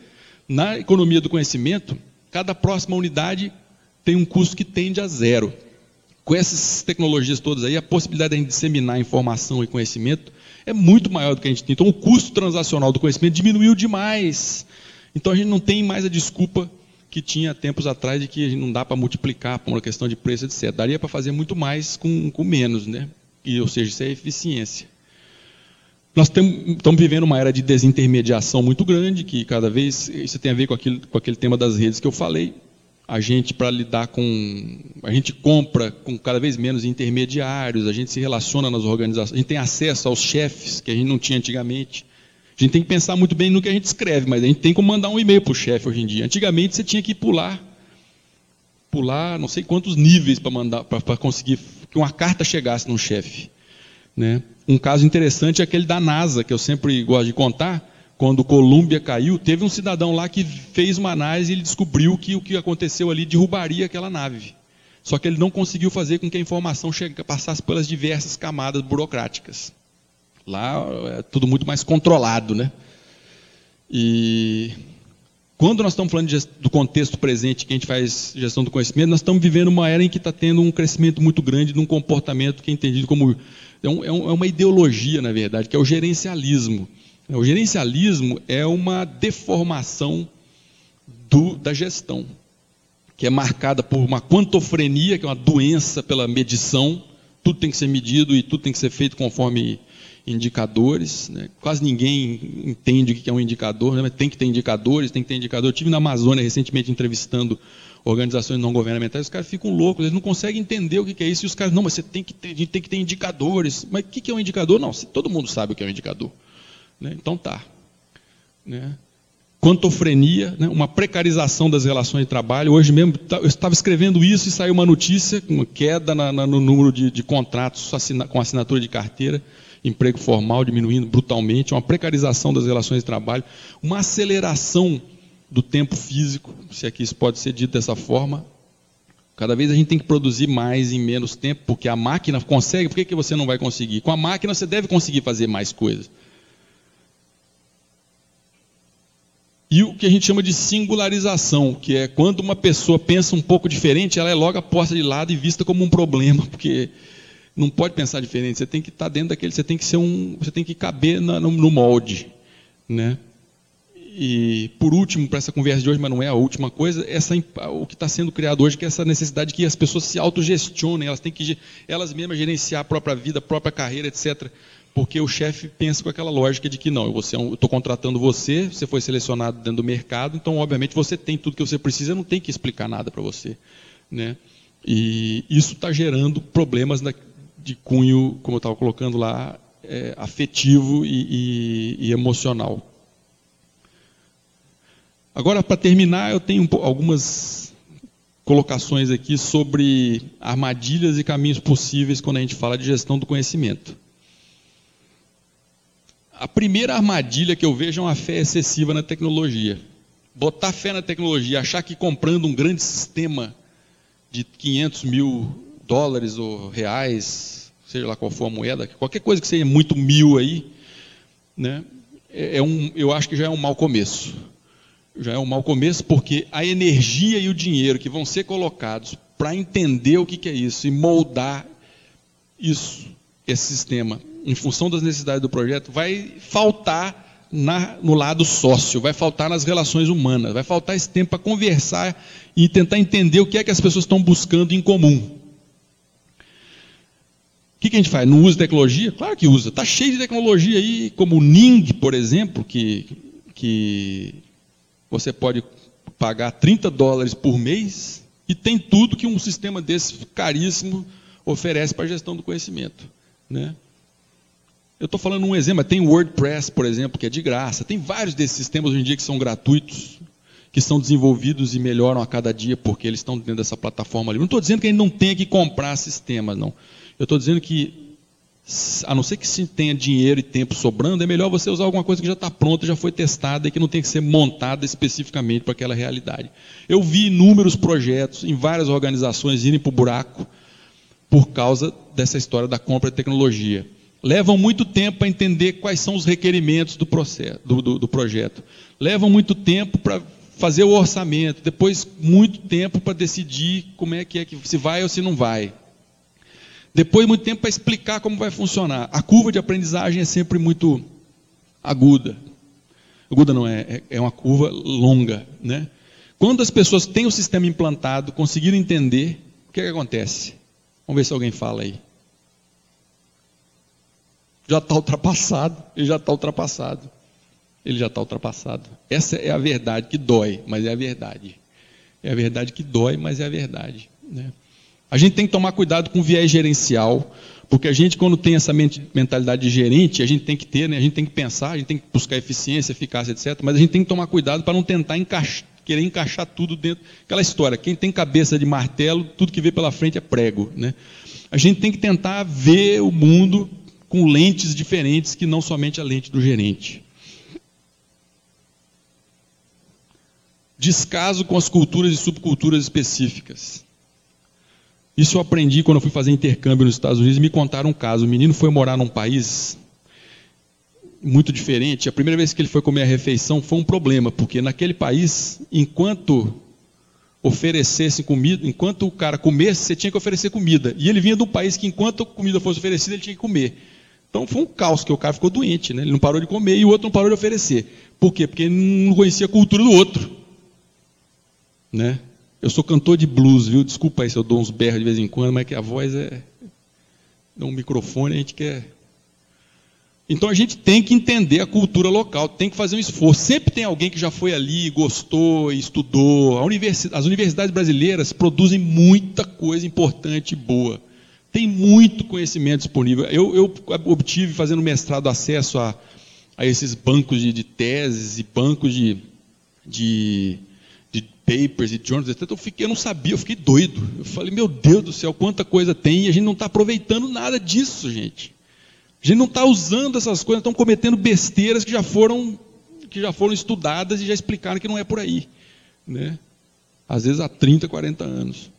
[0.48, 1.98] Na economia do conhecimento,
[2.32, 3.52] cada próxima unidade
[4.04, 5.54] tem um custo que tende a zero.
[6.24, 10.32] Com essas tecnologias todas aí, a possibilidade de a gente disseminar informação e conhecimento
[10.66, 11.74] é muito maior do que a gente tem.
[11.74, 14.66] Então, o custo transacional do conhecimento diminuiu demais.
[15.16, 16.70] Então, a gente não tem mais a desculpa
[17.10, 20.46] que tinha tempos atrás de que não dá para multiplicar por uma questão de preço,
[20.46, 20.72] etc.
[20.72, 23.08] Daria para fazer muito mais com, com menos, né?
[23.44, 24.88] E, ou seja, isso é eficiência.
[26.18, 30.56] Nós estamos vivendo uma era de desintermediação muito grande, que cada vez, isso tem a
[30.56, 32.56] ver com, aquilo, com aquele tema das redes que eu falei,
[33.08, 38.10] a gente para lidar com, a gente compra com cada vez menos intermediários, a gente
[38.10, 41.38] se relaciona nas organizações, a gente tem acesso aos chefes que a gente não tinha
[41.38, 42.04] antigamente.
[42.60, 44.60] A gente tem que pensar muito bem no que a gente escreve, mas a gente
[44.60, 46.26] tem como mandar um e-mail para o chefe hoje em dia.
[46.26, 47.64] Antigamente você tinha que pular,
[48.90, 51.60] pular não sei quantos níveis para mandar, para conseguir
[51.92, 53.52] que uma carta chegasse no chefe.
[54.16, 54.42] Né?
[54.68, 57.82] Um caso interessante é aquele da NASA, que eu sempre gosto de contar.
[58.18, 62.36] Quando Colômbia caiu, teve um cidadão lá que fez uma análise e ele descobriu que
[62.36, 64.56] o que aconteceu ali derrubaria aquela nave.
[65.04, 66.92] Só que ele não conseguiu fazer com que a informação
[67.26, 69.72] passasse pelas diversas camadas burocráticas.
[70.46, 70.84] Lá
[71.18, 72.72] é tudo muito mais controlado, né?
[73.90, 74.72] E
[75.58, 79.22] quando nós estamos falando do contexto presente que a gente faz gestão do conhecimento, nós
[79.22, 82.62] estamos vivendo uma era em que está tendo um crescimento muito grande de um comportamento
[82.62, 83.36] que é entendido como
[83.84, 86.88] é, um, é, é uma ideologia, na verdade, que é o gerencialismo.
[87.30, 90.28] O gerencialismo é uma deformação
[91.30, 92.26] do, da gestão,
[93.18, 97.04] que é marcada por uma quantofrenia, que é uma doença pela medição.
[97.44, 99.80] Tudo tem que ser medido e tudo tem que ser feito conforme
[100.26, 101.30] indicadores.
[101.30, 101.50] Né?
[101.60, 104.02] Quase ninguém entende o que é um indicador, né?
[104.02, 105.70] mas tem que ter indicadores, tem que ter indicador.
[105.70, 107.58] Eu tive na Amazônia recentemente entrevistando
[108.08, 111.46] organizações não governamentais, os caras ficam loucos, eles não conseguem entender o que é isso,
[111.46, 113.86] e os caras, não, mas você tem que ter, tem que ter indicadores.
[113.90, 114.80] Mas o que é um indicador?
[114.80, 116.32] Não, todo mundo sabe o que é um indicador.
[117.00, 117.14] Né?
[117.14, 117.62] Então tá.
[118.66, 118.96] Né?
[119.60, 120.68] Quantofrenia, né?
[120.70, 122.74] uma precarização das relações de trabalho.
[122.74, 126.48] Hoje mesmo, tá, eu estava escrevendo isso e saiu uma notícia, uma queda na, na,
[126.48, 129.42] no número de, de contratos assina, com assinatura de carteira
[129.84, 133.44] emprego formal diminuindo brutalmente, uma precarização das relações de trabalho,
[133.82, 135.02] uma aceleração
[135.50, 138.46] do tempo físico, se aqui isso pode ser dito dessa forma.
[139.36, 142.90] Cada vez a gente tem que produzir mais em menos tempo, porque a máquina consegue,
[142.90, 144.02] por que, que você não vai conseguir?
[144.02, 146.10] Com a máquina você deve conseguir fazer mais coisas.
[149.70, 153.42] E o que a gente chama de singularização, que é quando uma pessoa pensa um
[153.42, 156.90] pouco diferente, ela é logo posta de lado e vista como um problema, porque
[157.56, 160.38] não pode pensar diferente, você tem que estar dentro daquele, você tem que ser um,
[160.40, 162.28] você tem que caber no, molde,
[162.88, 163.18] né?
[164.20, 167.36] E por último, para essa conversa de hoje, mas não é a última coisa, essa,
[167.70, 171.08] o que está sendo criado hoje, que é essa necessidade que as pessoas se autogestionem,
[171.08, 171.56] elas têm que
[171.88, 174.50] elas mesmas gerenciar a própria vida, a própria carreira, etc.
[174.92, 177.20] Porque o chefe pensa com aquela lógica de que não, eu
[177.54, 181.64] estou contratando você, você foi selecionado dentro do mercado, então obviamente você tem tudo que
[181.64, 183.56] você precisa, eu não tem que explicar nada para você,
[184.10, 184.36] né?
[184.84, 187.14] E isso está gerando problemas na,
[187.60, 192.97] de cunho, como eu estava colocando lá, é, afetivo e, e, e, emocional.
[195.38, 197.72] Agora, para terminar, eu tenho algumas
[198.44, 203.96] colocações aqui sobre armadilhas e caminhos possíveis quando a gente fala de gestão do conhecimento.
[206.34, 209.80] A primeira armadilha que eu vejo é uma fé excessiva na tecnologia.
[210.34, 213.56] Botar fé na tecnologia, achar que comprando um grande sistema
[214.32, 219.48] de 500 mil dólares ou reais, seja lá qual for a moeda, qualquer coisa que
[219.48, 220.66] seja muito mil aí,
[221.56, 221.84] né,
[222.28, 224.34] é, é um, eu acho que já é um mau começo.
[225.20, 229.16] Já é um mau começo porque a energia e o dinheiro que vão ser colocados
[229.38, 231.66] para entender o que, que é isso e moldar
[232.60, 233.08] isso,
[233.48, 239.14] esse sistema, em função das necessidades do projeto, vai faltar na, no lado sócio, vai
[239.14, 242.20] faltar nas relações humanas, vai faltar esse tempo para conversar
[242.56, 245.18] e tentar entender o que é que as pessoas estão buscando em comum.
[247.76, 248.28] O que, que, a gente faz?
[248.28, 249.12] Não usa tecnologia?
[249.12, 249.70] Claro que usa.
[249.70, 253.06] Está cheio de tecnologia aí, como o Ning, por exemplo, que,
[253.54, 254.36] que
[255.10, 255.64] você pode
[256.18, 261.06] pagar 30 dólares por mês e tem tudo que um sistema desse caríssimo
[261.46, 263.06] oferece para a gestão do conhecimento.
[263.50, 263.76] Né?
[265.00, 267.84] Eu estou falando um exemplo, tem WordPress, por exemplo, que é de graça.
[267.84, 270.20] Tem vários desses sistemas hoje em dia que são gratuitos,
[270.72, 274.40] que são desenvolvidos e melhoram a cada dia porque eles estão dentro dessa plataforma ali.
[274.40, 276.74] Não estou dizendo que a gente não tenha que comprar sistemas, não.
[277.20, 278.07] Eu estou dizendo que,
[279.06, 282.04] a não ser que se tenha dinheiro e tempo sobrando, é melhor você usar alguma
[282.04, 284.84] coisa que já está pronta, já foi testada e que não tem que ser montada
[284.84, 286.52] especificamente para aquela realidade.
[286.90, 290.46] Eu vi inúmeros projetos em várias organizações irem para o buraco
[291.30, 293.88] por causa dessa história da compra de tecnologia.
[294.22, 298.62] Levam muito tempo para entender quais são os requerimentos do, processo, do, do, do projeto.
[299.00, 300.22] Levam muito tempo para
[300.58, 301.62] fazer o orçamento.
[301.64, 305.36] Depois, muito tempo para decidir como é que é que se vai ou se não
[305.36, 305.72] vai.
[306.94, 309.10] Depois, muito tempo para explicar como vai funcionar.
[309.12, 311.04] A curva de aprendizagem é sempre muito
[311.84, 312.36] aguda.
[313.32, 315.88] Aguda não é, é, é uma curva longa, né?
[316.40, 320.54] Quando as pessoas têm o sistema implantado, conseguiram entender, o que, é que acontece?
[321.06, 322.00] Vamos ver se alguém fala aí.
[324.68, 327.10] Já está ultrapassado, ele já está ultrapassado.
[327.88, 328.84] Ele já está ultrapassado.
[329.10, 331.58] Essa é a verdade que dói, mas é a verdade.
[332.22, 334.10] É a verdade que dói, mas é a verdade.
[334.30, 334.52] Né?
[335.10, 337.34] A gente tem que tomar cuidado com o viés gerencial,
[337.70, 340.98] porque a gente, quando tem essa mentalidade de gerente, a gente tem que ter, né?
[340.98, 343.60] a gente tem que pensar, a gente tem que buscar eficiência, eficácia, etc.
[343.62, 347.04] Mas a gente tem que tomar cuidado para não tentar encaixar, querer encaixar tudo dentro.
[347.26, 350.72] Aquela história, quem tem cabeça de martelo, tudo que vê pela frente é prego.
[350.76, 350.94] Né?
[351.50, 353.70] A gente tem que tentar ver o mundo
[354.10, 357.04] com lentes diferentes que não somente a lente do gerente.
[360.78, 363.87] Descaso com as culturas e subculturas específicas.
[365.18, 367.94] Isso eu aprendi quando eu fui fazer intercâmbio nos Estados Unidos e me contaram um
[367.94, 368.26] caso.
[368.26, 369.76] O menino foi morar num país
[371.22, 372.08] muito diferente.
[372.08, 375.60] A primeira vez que ele foi comer a refeição foi um problema, porque naquele país,
[375.72, 376.54] enquanto
[377.42, 380.94] oferecesse comida, enquanto o cara comesse, você tinha que oferecer comida.
[380.98, 383.42] E ele vinha de um país que, enquanto a comida fosse oferecida, ele tinha que
[383.42, 383.76] comer.
[384.30, 386.04] Então foi um caos, que o cara ficou doente, né?
[386.04, 387.86] ele não parou de comer e o outro não parou de oferecer.
[388.20, 388.46] Por quê?
[388.46, 388.76] Porque ele
[389.08, 390.30] não conhecia a cultura do outro.
[391.92, 392.20] Né?
[392.62, 393.84] Eu sou cantor de blues, viu?
[393.84, 395.82] Desculpa aí se eu dou uns berros de vez em quando, mas é que a
[395.82, 396.42] voz é.
[397.56, 398.98] Dá um microfone, a gente quer.
[400.30, 403.42] Então a gente tem que entender a cultura local, tem que fazer um esforço.
[403.42, 406.62] Sempre tem alguém que já foi ali, gostou, estudou.
[406.64, 411.00] Universidade, as universidades brasileiras produzem muita coisa importante e boa.
[411.52, 413.26] Tem muito conhecimento disponível.
[413.26, 413.74] Eu, eu
[414.06, 415.96] obtive, fazendo mestrado, acesso a,
[416.58, 419.18] a esses bancos de, de teses e bancos de,
[419.86, 420.60] de,
[421.22, 422.50] de papers e journals, etc.
[422.50, 424.02] Eu, fiquei, eu não sabia, eu fiquei doido.
[424.20, 427.28] Eu falei, meu Deus do céu, quanta coisa tem e a gente não está aproveitando
[427.28, 428.54] nada disso, gente.
[429.24, 432.60] A gente não está usando essas coisas, estão cometendo besteiras que já foram
[433.10, 435.48] que já foram estudadas e já explicaram que não é por aí.
[436.06, 436.38] Né?
[437.08, 438.70] Às vezes há 30, 40 anos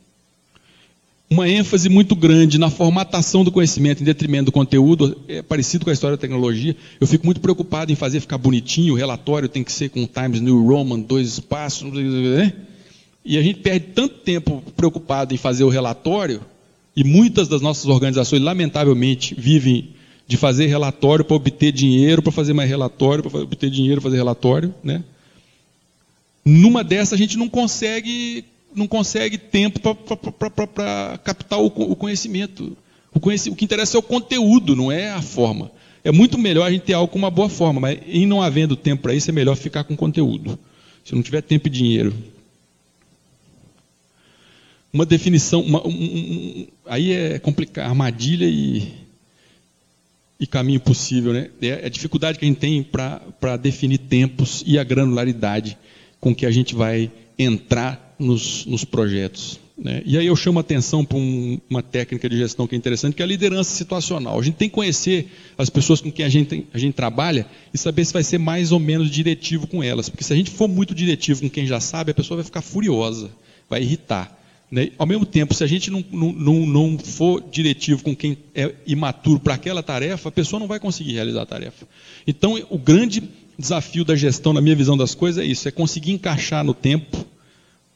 [1.30, 5.90] uma ênfase muito grande na formatação do conhecimento em detrimento do conteúdo, é parecido com
[5.90, 6.74] a história da tecnologia.
[6.98, 10.40] Eu fico muito preocupado em fazer ficar bonitinho, o relatório tem que ser com Times
[10.40, 12.52] New Roman, dois espaços, né?
[13.24, 16.40] e a gente perde tanto tempo preocupado em fazer o relatório,
[16.96, 19.90] e muitas das nossas organizações, lamentavelmente, vivem
[20.26, 24.74] de fazer relatório para obter dinheiro, para fazer mais relatório, para obter dinheiro, fazer relatório,
[24.82, 25.04] né?
[26.44, 28.44] Numa dessas a gente não consegue
[28.74, 32.76] não consegue tempo para captar o, o conhecimento.
[33.12, 35.70] O, o que interessa é o conteúdo, não é a forma.
[36.04, 38.76] É muito melhor a gente ter algo com uma boa forma, mas em não havendo
[38.76, 40.58] tempo para isso, é melhor ficar com conteúdo.
[41.04, 42.14] Se não tiver tempo e dinheiro.
[44.92, 48.90] Uma definição, uma, um, um, aí é complicado, armadilha e,
[50.40, 51.32] e caminho possível.
[51.32, 51.50] Né?
[51.60, 55.76] É a dificuldade que a gente tem para definir tempos e a granularidade
[56.20, 59.60] com que a gente vai entrar nos, nos projetos.
[59.76, 60.02] Né?
[60.04, 63.14] E aí eu chamo a atenção para um, uma técnica de gestão que é interessante,
[63.14, 64.38] que é a liderança situacional.
[64.38, 67.78] A gente tem que conhecer as pessoas com quem a gente, a gente trabalha e
[67.78, 70.08] saber se vai ser mais ou menos diretivo com elas.
[70.08, 72.60] Porque se a gente for muito diretivo com quem já sabe, a pessoa vai ficar
[72.60, 73.30] furiosa,
[73.70, 74.36] vai irritar.
[74.68, 74.90] Né?
[74.98, 79.38] Ao mesmo tempo, se a gente não, não, não for diretivo com quem é imaturo
[79.38, 81.86] para aquela tarefa, a pessoa não vai conseguir realizar a tarefa.
[82.26, 83.22] Então, o grande
[83.56, 87.24] desafio da gestão, na minha visão das coisas, é isso: é conseguir encaixar no tempo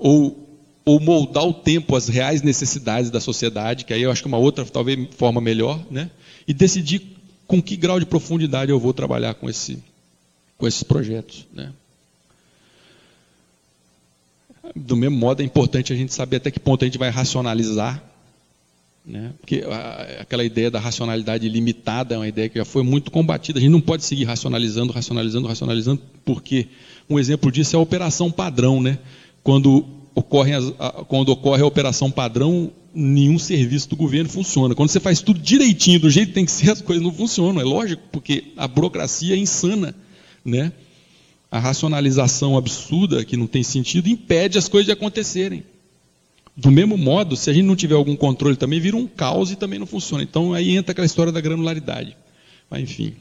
[0.03, 4.27] ou, ou moldar o tempo às reais necessidades da sociedade, que aí eu acho que
[4.27, 6.11] uma outra, talvez, forma melhor, né?
[6.47, 7.03] e decidir
[7.47, 9.79] com que grau de profundidade eu vou trabalhar com, esse,
[10.59, 11.47] com esses projetos.
[11.55, 11.73] Né?
[14.75, 18.03] Do mesmo modo, é importante a gente saber até que ponto a gente vai racionalizar
[19.07, 19.33] Né?
[19.41, 23.61] Porque a, aquela ideia da racionalidade limitada é uma ideia que já foi muito combatida.
[23.61, 26.67] A gente não pode seguir racionalizando, racionalizando, racionalizando, porque
[27.09, 28.83] um exemplo disso é a operação padrão.
[28.83, 28.99] Né?
[29.43, 29.85] Quando,
[30.15, 34.75] ocorre a, quando ocorre a operação padrão, nenhum serviço do governo funciona.
[34.75, 37.61] Quando você faz tudo direitinho, do jeito que tem que ser, as coisas não funcionam.
[37.61, 39.95] É lógico, porque a burocracia é insana.
[40.45, 40.73] Né?
[41.51, 45.65] A racionalização absurda, que não tem sentido, impede as coisas de acontecerem.
[46.55, 49.57] Do mesmo modo, se a gente não tiver algum controle também, vira um caos e
[49.57, 50.23] também não funciona.
[50.23, 52.17] Então aí entra aquela história da granularidade.
[52.69, 53.15] Mas, enfim.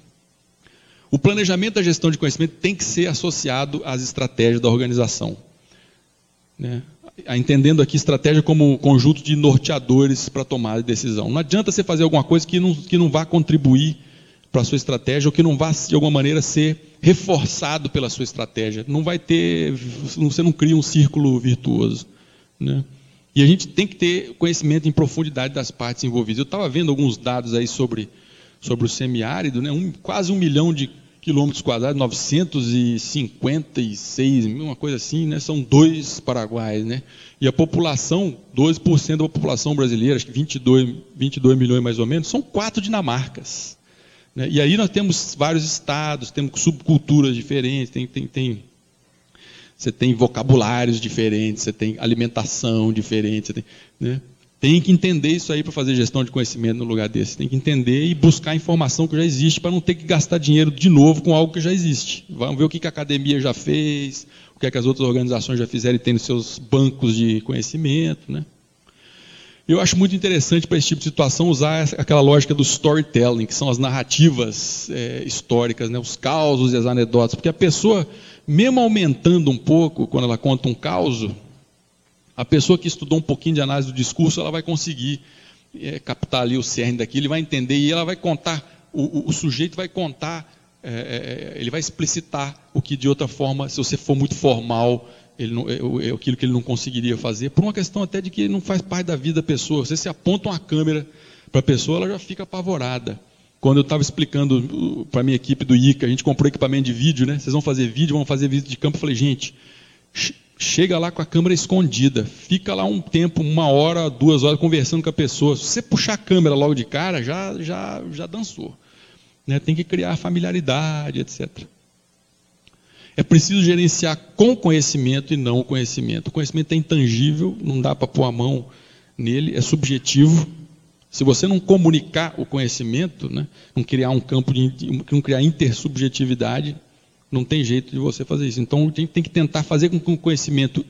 [1.10, 5.38] O planejamento da gestão de conhecimento tem que ser associado às estratégias da organização.
[6.62, 6.84] Né?
[7.28, 11.28] Entendendo aqui estratégia como conjunto de norteadores para tomar decisão.
[11.28, 13.98] Não adianta você fazer alguma coisa que não, que não vá contribuir
[14.52, 18.24] para a sua estratégia ou que não vá, de alguma maneira, ser reforçado pela sua
[18.24, 18.86] estratégia.
[18.88, 19.74] Não vai ter,
[20.16, 22.06] você não cria um círculo virtuoso.
[22.60, 22.84] Né?
[23.36, 26.40] E a gente tem que ter conhecimento em profundidade das partes envolvidas.
[26.40, 28.08] Eu estava vendo alguns dados aí sobre,
[28.60, 29.72] sobre o semiárido, né?
[29.72, 30.92] Um, quase um milhão de
[31.22, 35.40] quilômetros quadrados, 956, uma coisa assim, né?
[35.40, 37.04] São dois paraguaios, né?
[37.40, 42.28] E a população, 12% da população brasileira, acho que 22, 22 milhões mais ou menos,
[42.28, 43.78] são quatro dinamarcas.
[44.36, 44.50] Né?
[44.50, 48.64] E aí nós temos vários estados, temos subculturas diferentes, tem, tem, tem
[49.78, 53.66] você tem vocabulários diferentes, você tem alimentação diferente, tem,
[54.00, 54.22] né?
[54.62, 57.36] Tem, que entender isso aí para fazer gestão de conhecimento no lugar desse.
[57.36, 60.70] Tem que entender e buscar informação que já existe para não ter que gastar dinheiro
[60.70, 62.24] de novo com algo que já existe.
[62.30, 65.58] Vamos ver o que a academia já fez, o que, é que as outras organizações
[65.58, 68.32] já fizeram e tem nos seus bancos de conhecimento.
[68.32, 68.46] Né?
[69.68, 73.56] Eu acho muito interessante para esse tipo de situação usar aquela lógica do storytelling, que
[73.56, 75.98] são as narrativas é, históricas, né?
[75.98, 78.08] os causos e as anedotas, porque a pessoa
[78.48, 81.28] mesmo aumentando um pouco, quando ela conta um caos,
[82.36, 85.22] a pessoa que estudou um pouquinho de análise do discurso, ela vai conseguir
[85.80, 89.30] é, captar ali o cerne daquilo, ele vai entender e ela vai contar, o, o,
[89.30, 90.52] o sujeito vai contar,
[90.84, 95.54] é, ele vai explicitar o que de outra forma, se você for muito formal, ele
[95.54, 98.48] não, é, é aquilo que ele não conseguiria fazer, por uma questão até de que
[98.48, 99.86] não faz parte da vida da pessoa.
[99.86, 101.08] Você se aponta uma câmera
[101.52, 103.20] para a pessoa, ela já fica apavorada
[103.62, 106.94] quando eu estava explicando para a minha equipe do ICA, a gente comprou equipamento de
[106.94, 107.38] vídeo, né?
[107.38, 108.98] Vocês vão fazer vídeo, vão fazer vídeo de campo.
[108.98, 109.54] Eu falei, gente,
[110.62, 115.02] chega lá com a câmera escondida, fica lá um tempo, uma hora, duas horas, conversando
[115.02, 115.56] com a pessoa.
[115.56, 118.78] Se você puxar a câmera logo de cara, já, já, já dançou.
[119.46, 119.60] Né?
[119.60, 121.50] Tem que criar familiaridade, etc.
[123.18, 126.28] É preciso gerenciar com conhecimento e não o conhecimento.
[126.28, 128.68] O conhecimento é intangível, não dá para pôr a mão
[129.18, 130.48] nele, é subjetivo.
[131.10, 136.76] Se você não comunicar o conhecimento, né, não criar um campo de não criar intersubjetividade,
[137.32, 138.60] não tem jeito de você fazer isso.
[138.60, 140.86] Então, a gente tem que tentar fazer com que o conhecimento,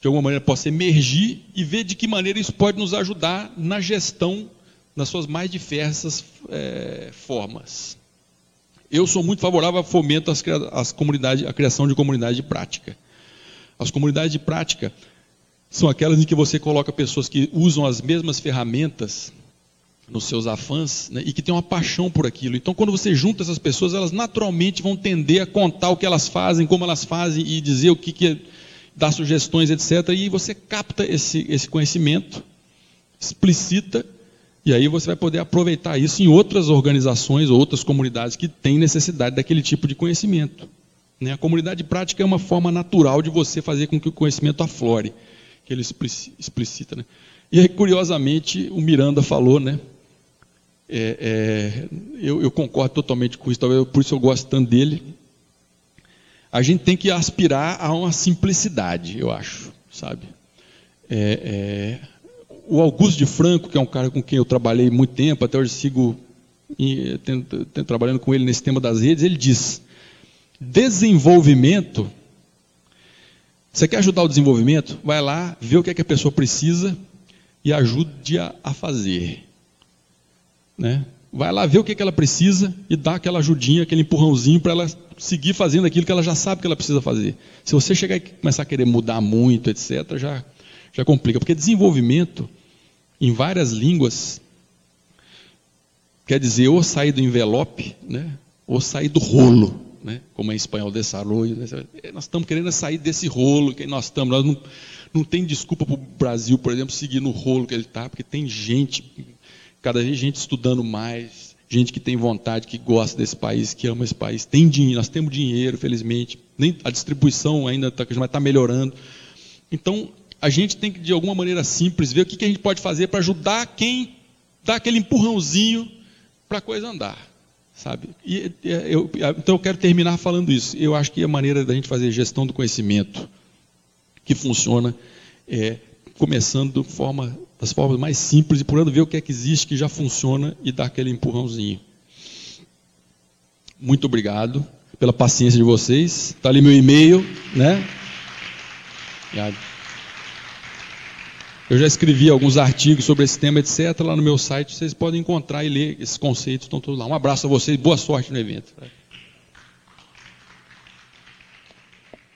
[0.00, 3.80] de alguma maneira, possa emergir e ver de que maneira isso pode nos ajudar na
[3.80, 4.50] gestão
[4.94, 7.96] nas suas mais diversas é, formas.
[8.90, 12.96] Eu sou muito favorável ao fomento às, às comunidades, à criação de comunidades de prática.
[13.78, 14.92] As comunidades de prática
[15.70, 19.32] são aquelas em que você coloca pessoas que usam as mesmas ferramentas
[20.10, 22.56] nos seus afãs né, e que tem uma paixão por aquilo.
[22.56, 26.28] Então, quando você junta essas pessoas, elas naturalmente vão tender a contar o que elas
[26.28, 28.36] fazem, como elas fazem e dizer o que, que é,
[28.96, 30.08] dar sugestões, etc.
[30.10, 32.42] E você capta esse, esse conhecimento,
[33.18, 34.04] explicita,
[34.64, 38.78] e aí você vai poder aproveitar isso em outras organizações ou outras comunidades que têm
[38.78, 40.68] necessidade daquele tipo de conhecimento.
[41.20, 41.32] Né?
[41.32, 45.12] A comunidade prática é uma forma natural de você fazer com que o conhecimento aflore,
[45.64, 46.96] que ele explicita.
[46.96, 47.04] Né?
[47.52, 49.78] E aí, curiosamente, o Miranda falou, né?
[50.92, 51.88] É, é,
[52.20, 55.00] eu, eu, concordo totalmente com isso, talvez por isso eu gosto tanto dele.
[56.50, 60.26] A gente tem que aspirar a uma simplicidade, eu acho, sabe?
[61.08, 62.08] É, é
[62.66, 65.58] o Augusto de Franco, que é um cara com quem eu trabalhei muito tempo, até
[65.58, 66.16] hoje sigo
[67.86, 69.82] trabalhando com ele nesse tema das redes, ele diz:
[70.60, 72.10] desenvolvimento.
[73.72, 74.98] Você quer ajudar o desenvolvimento?
[75.04, 76.96] Vai lá, vê o que, é que a pessoa precisa
[77.64, 79.49] e ajude-a a fazer.
[80.80, 81.04] Né?
[81.30, 84.72] Vai lá ver o que, que ela precisa e dá aquela ajudinha, aquele empurrãozinho para
[84.72, 87.36] ela seguir fazendo aquilo que ela já sabe que ela precisa fazer.
[87.62, 90.42] Se você chegar e começar a querer mudar muito, etc., já,
[90.92, 91.38] já complica.
[91.38, 92.48] Porque desenvolvimento,
[93.20, 94.40] em várias línguas,
[96.26, 98.32] quer dizer ou sair do envelope, né,
[98.66, 101.54] ou sair do rolo, né, como é em espanhol, desarrollo.
[101.54, 101.66] Né,
[102.14, 104.32] nós estamos querendo sair desse rolo que nós estamos.
[104.32, 104.56] Nós não,
[105.12, 108.24] não tem desculpa para o Brasil, por exemplo, seguir no rolo que ele está, porque
[108.24, 109.04] tem gente
[109.82, 114.04] cada vez gente estudando mais, gente que tem vontade, que gosta desse país, que ama
[114.04, 114.44] esse país.
[114.44, 116.38] Tem dinheiro, nós temos dinheiro, felizmente.
[116.58, 118.94] Nem a distribuição ainda está tá melhorando.
[119.70, 120.10] Então,
[120.40, 122.80] a gente tem que, de alguma maneira simples, ver o que, que a gente pode
[122.80, 124.16] fazer para ajudar quem
[124.64, 125.90] dar aquele empurrãozinho
[126.48, 127.18] para a coisa andar,
[127.74, 128.10] sabe?
[128.24, 130.76] E, eu, então eu quero terminar falando isso.
[130.76, 133.28] Eu acho que a maneira da gente fazer gestão do conhecimento
[134.24, 134.94] que funciona
[135.48, 135.76] é
[136.18, 139.76] começando forma, das formas mais simples e procurando ver o que é que existe que
[139.76, 141.78] já funciona e dar aquele empurrãozinho.
[143.78, 144.66] Muito obrigado
[144.98, 146.30] pela paciência de vocês.
[146.30, 147.86] Está ali meu e-mail, né?
[151.68, 154.00] Eu já escrevi alguns artigos sobre esse tema, etc.
[154.00, 157.06] Lá no meu site, vocês podem encontrar e ler esses conceitos, estão todos lá.
[157.06, 158.74] Um abraço a vocês, boa sorte no evento.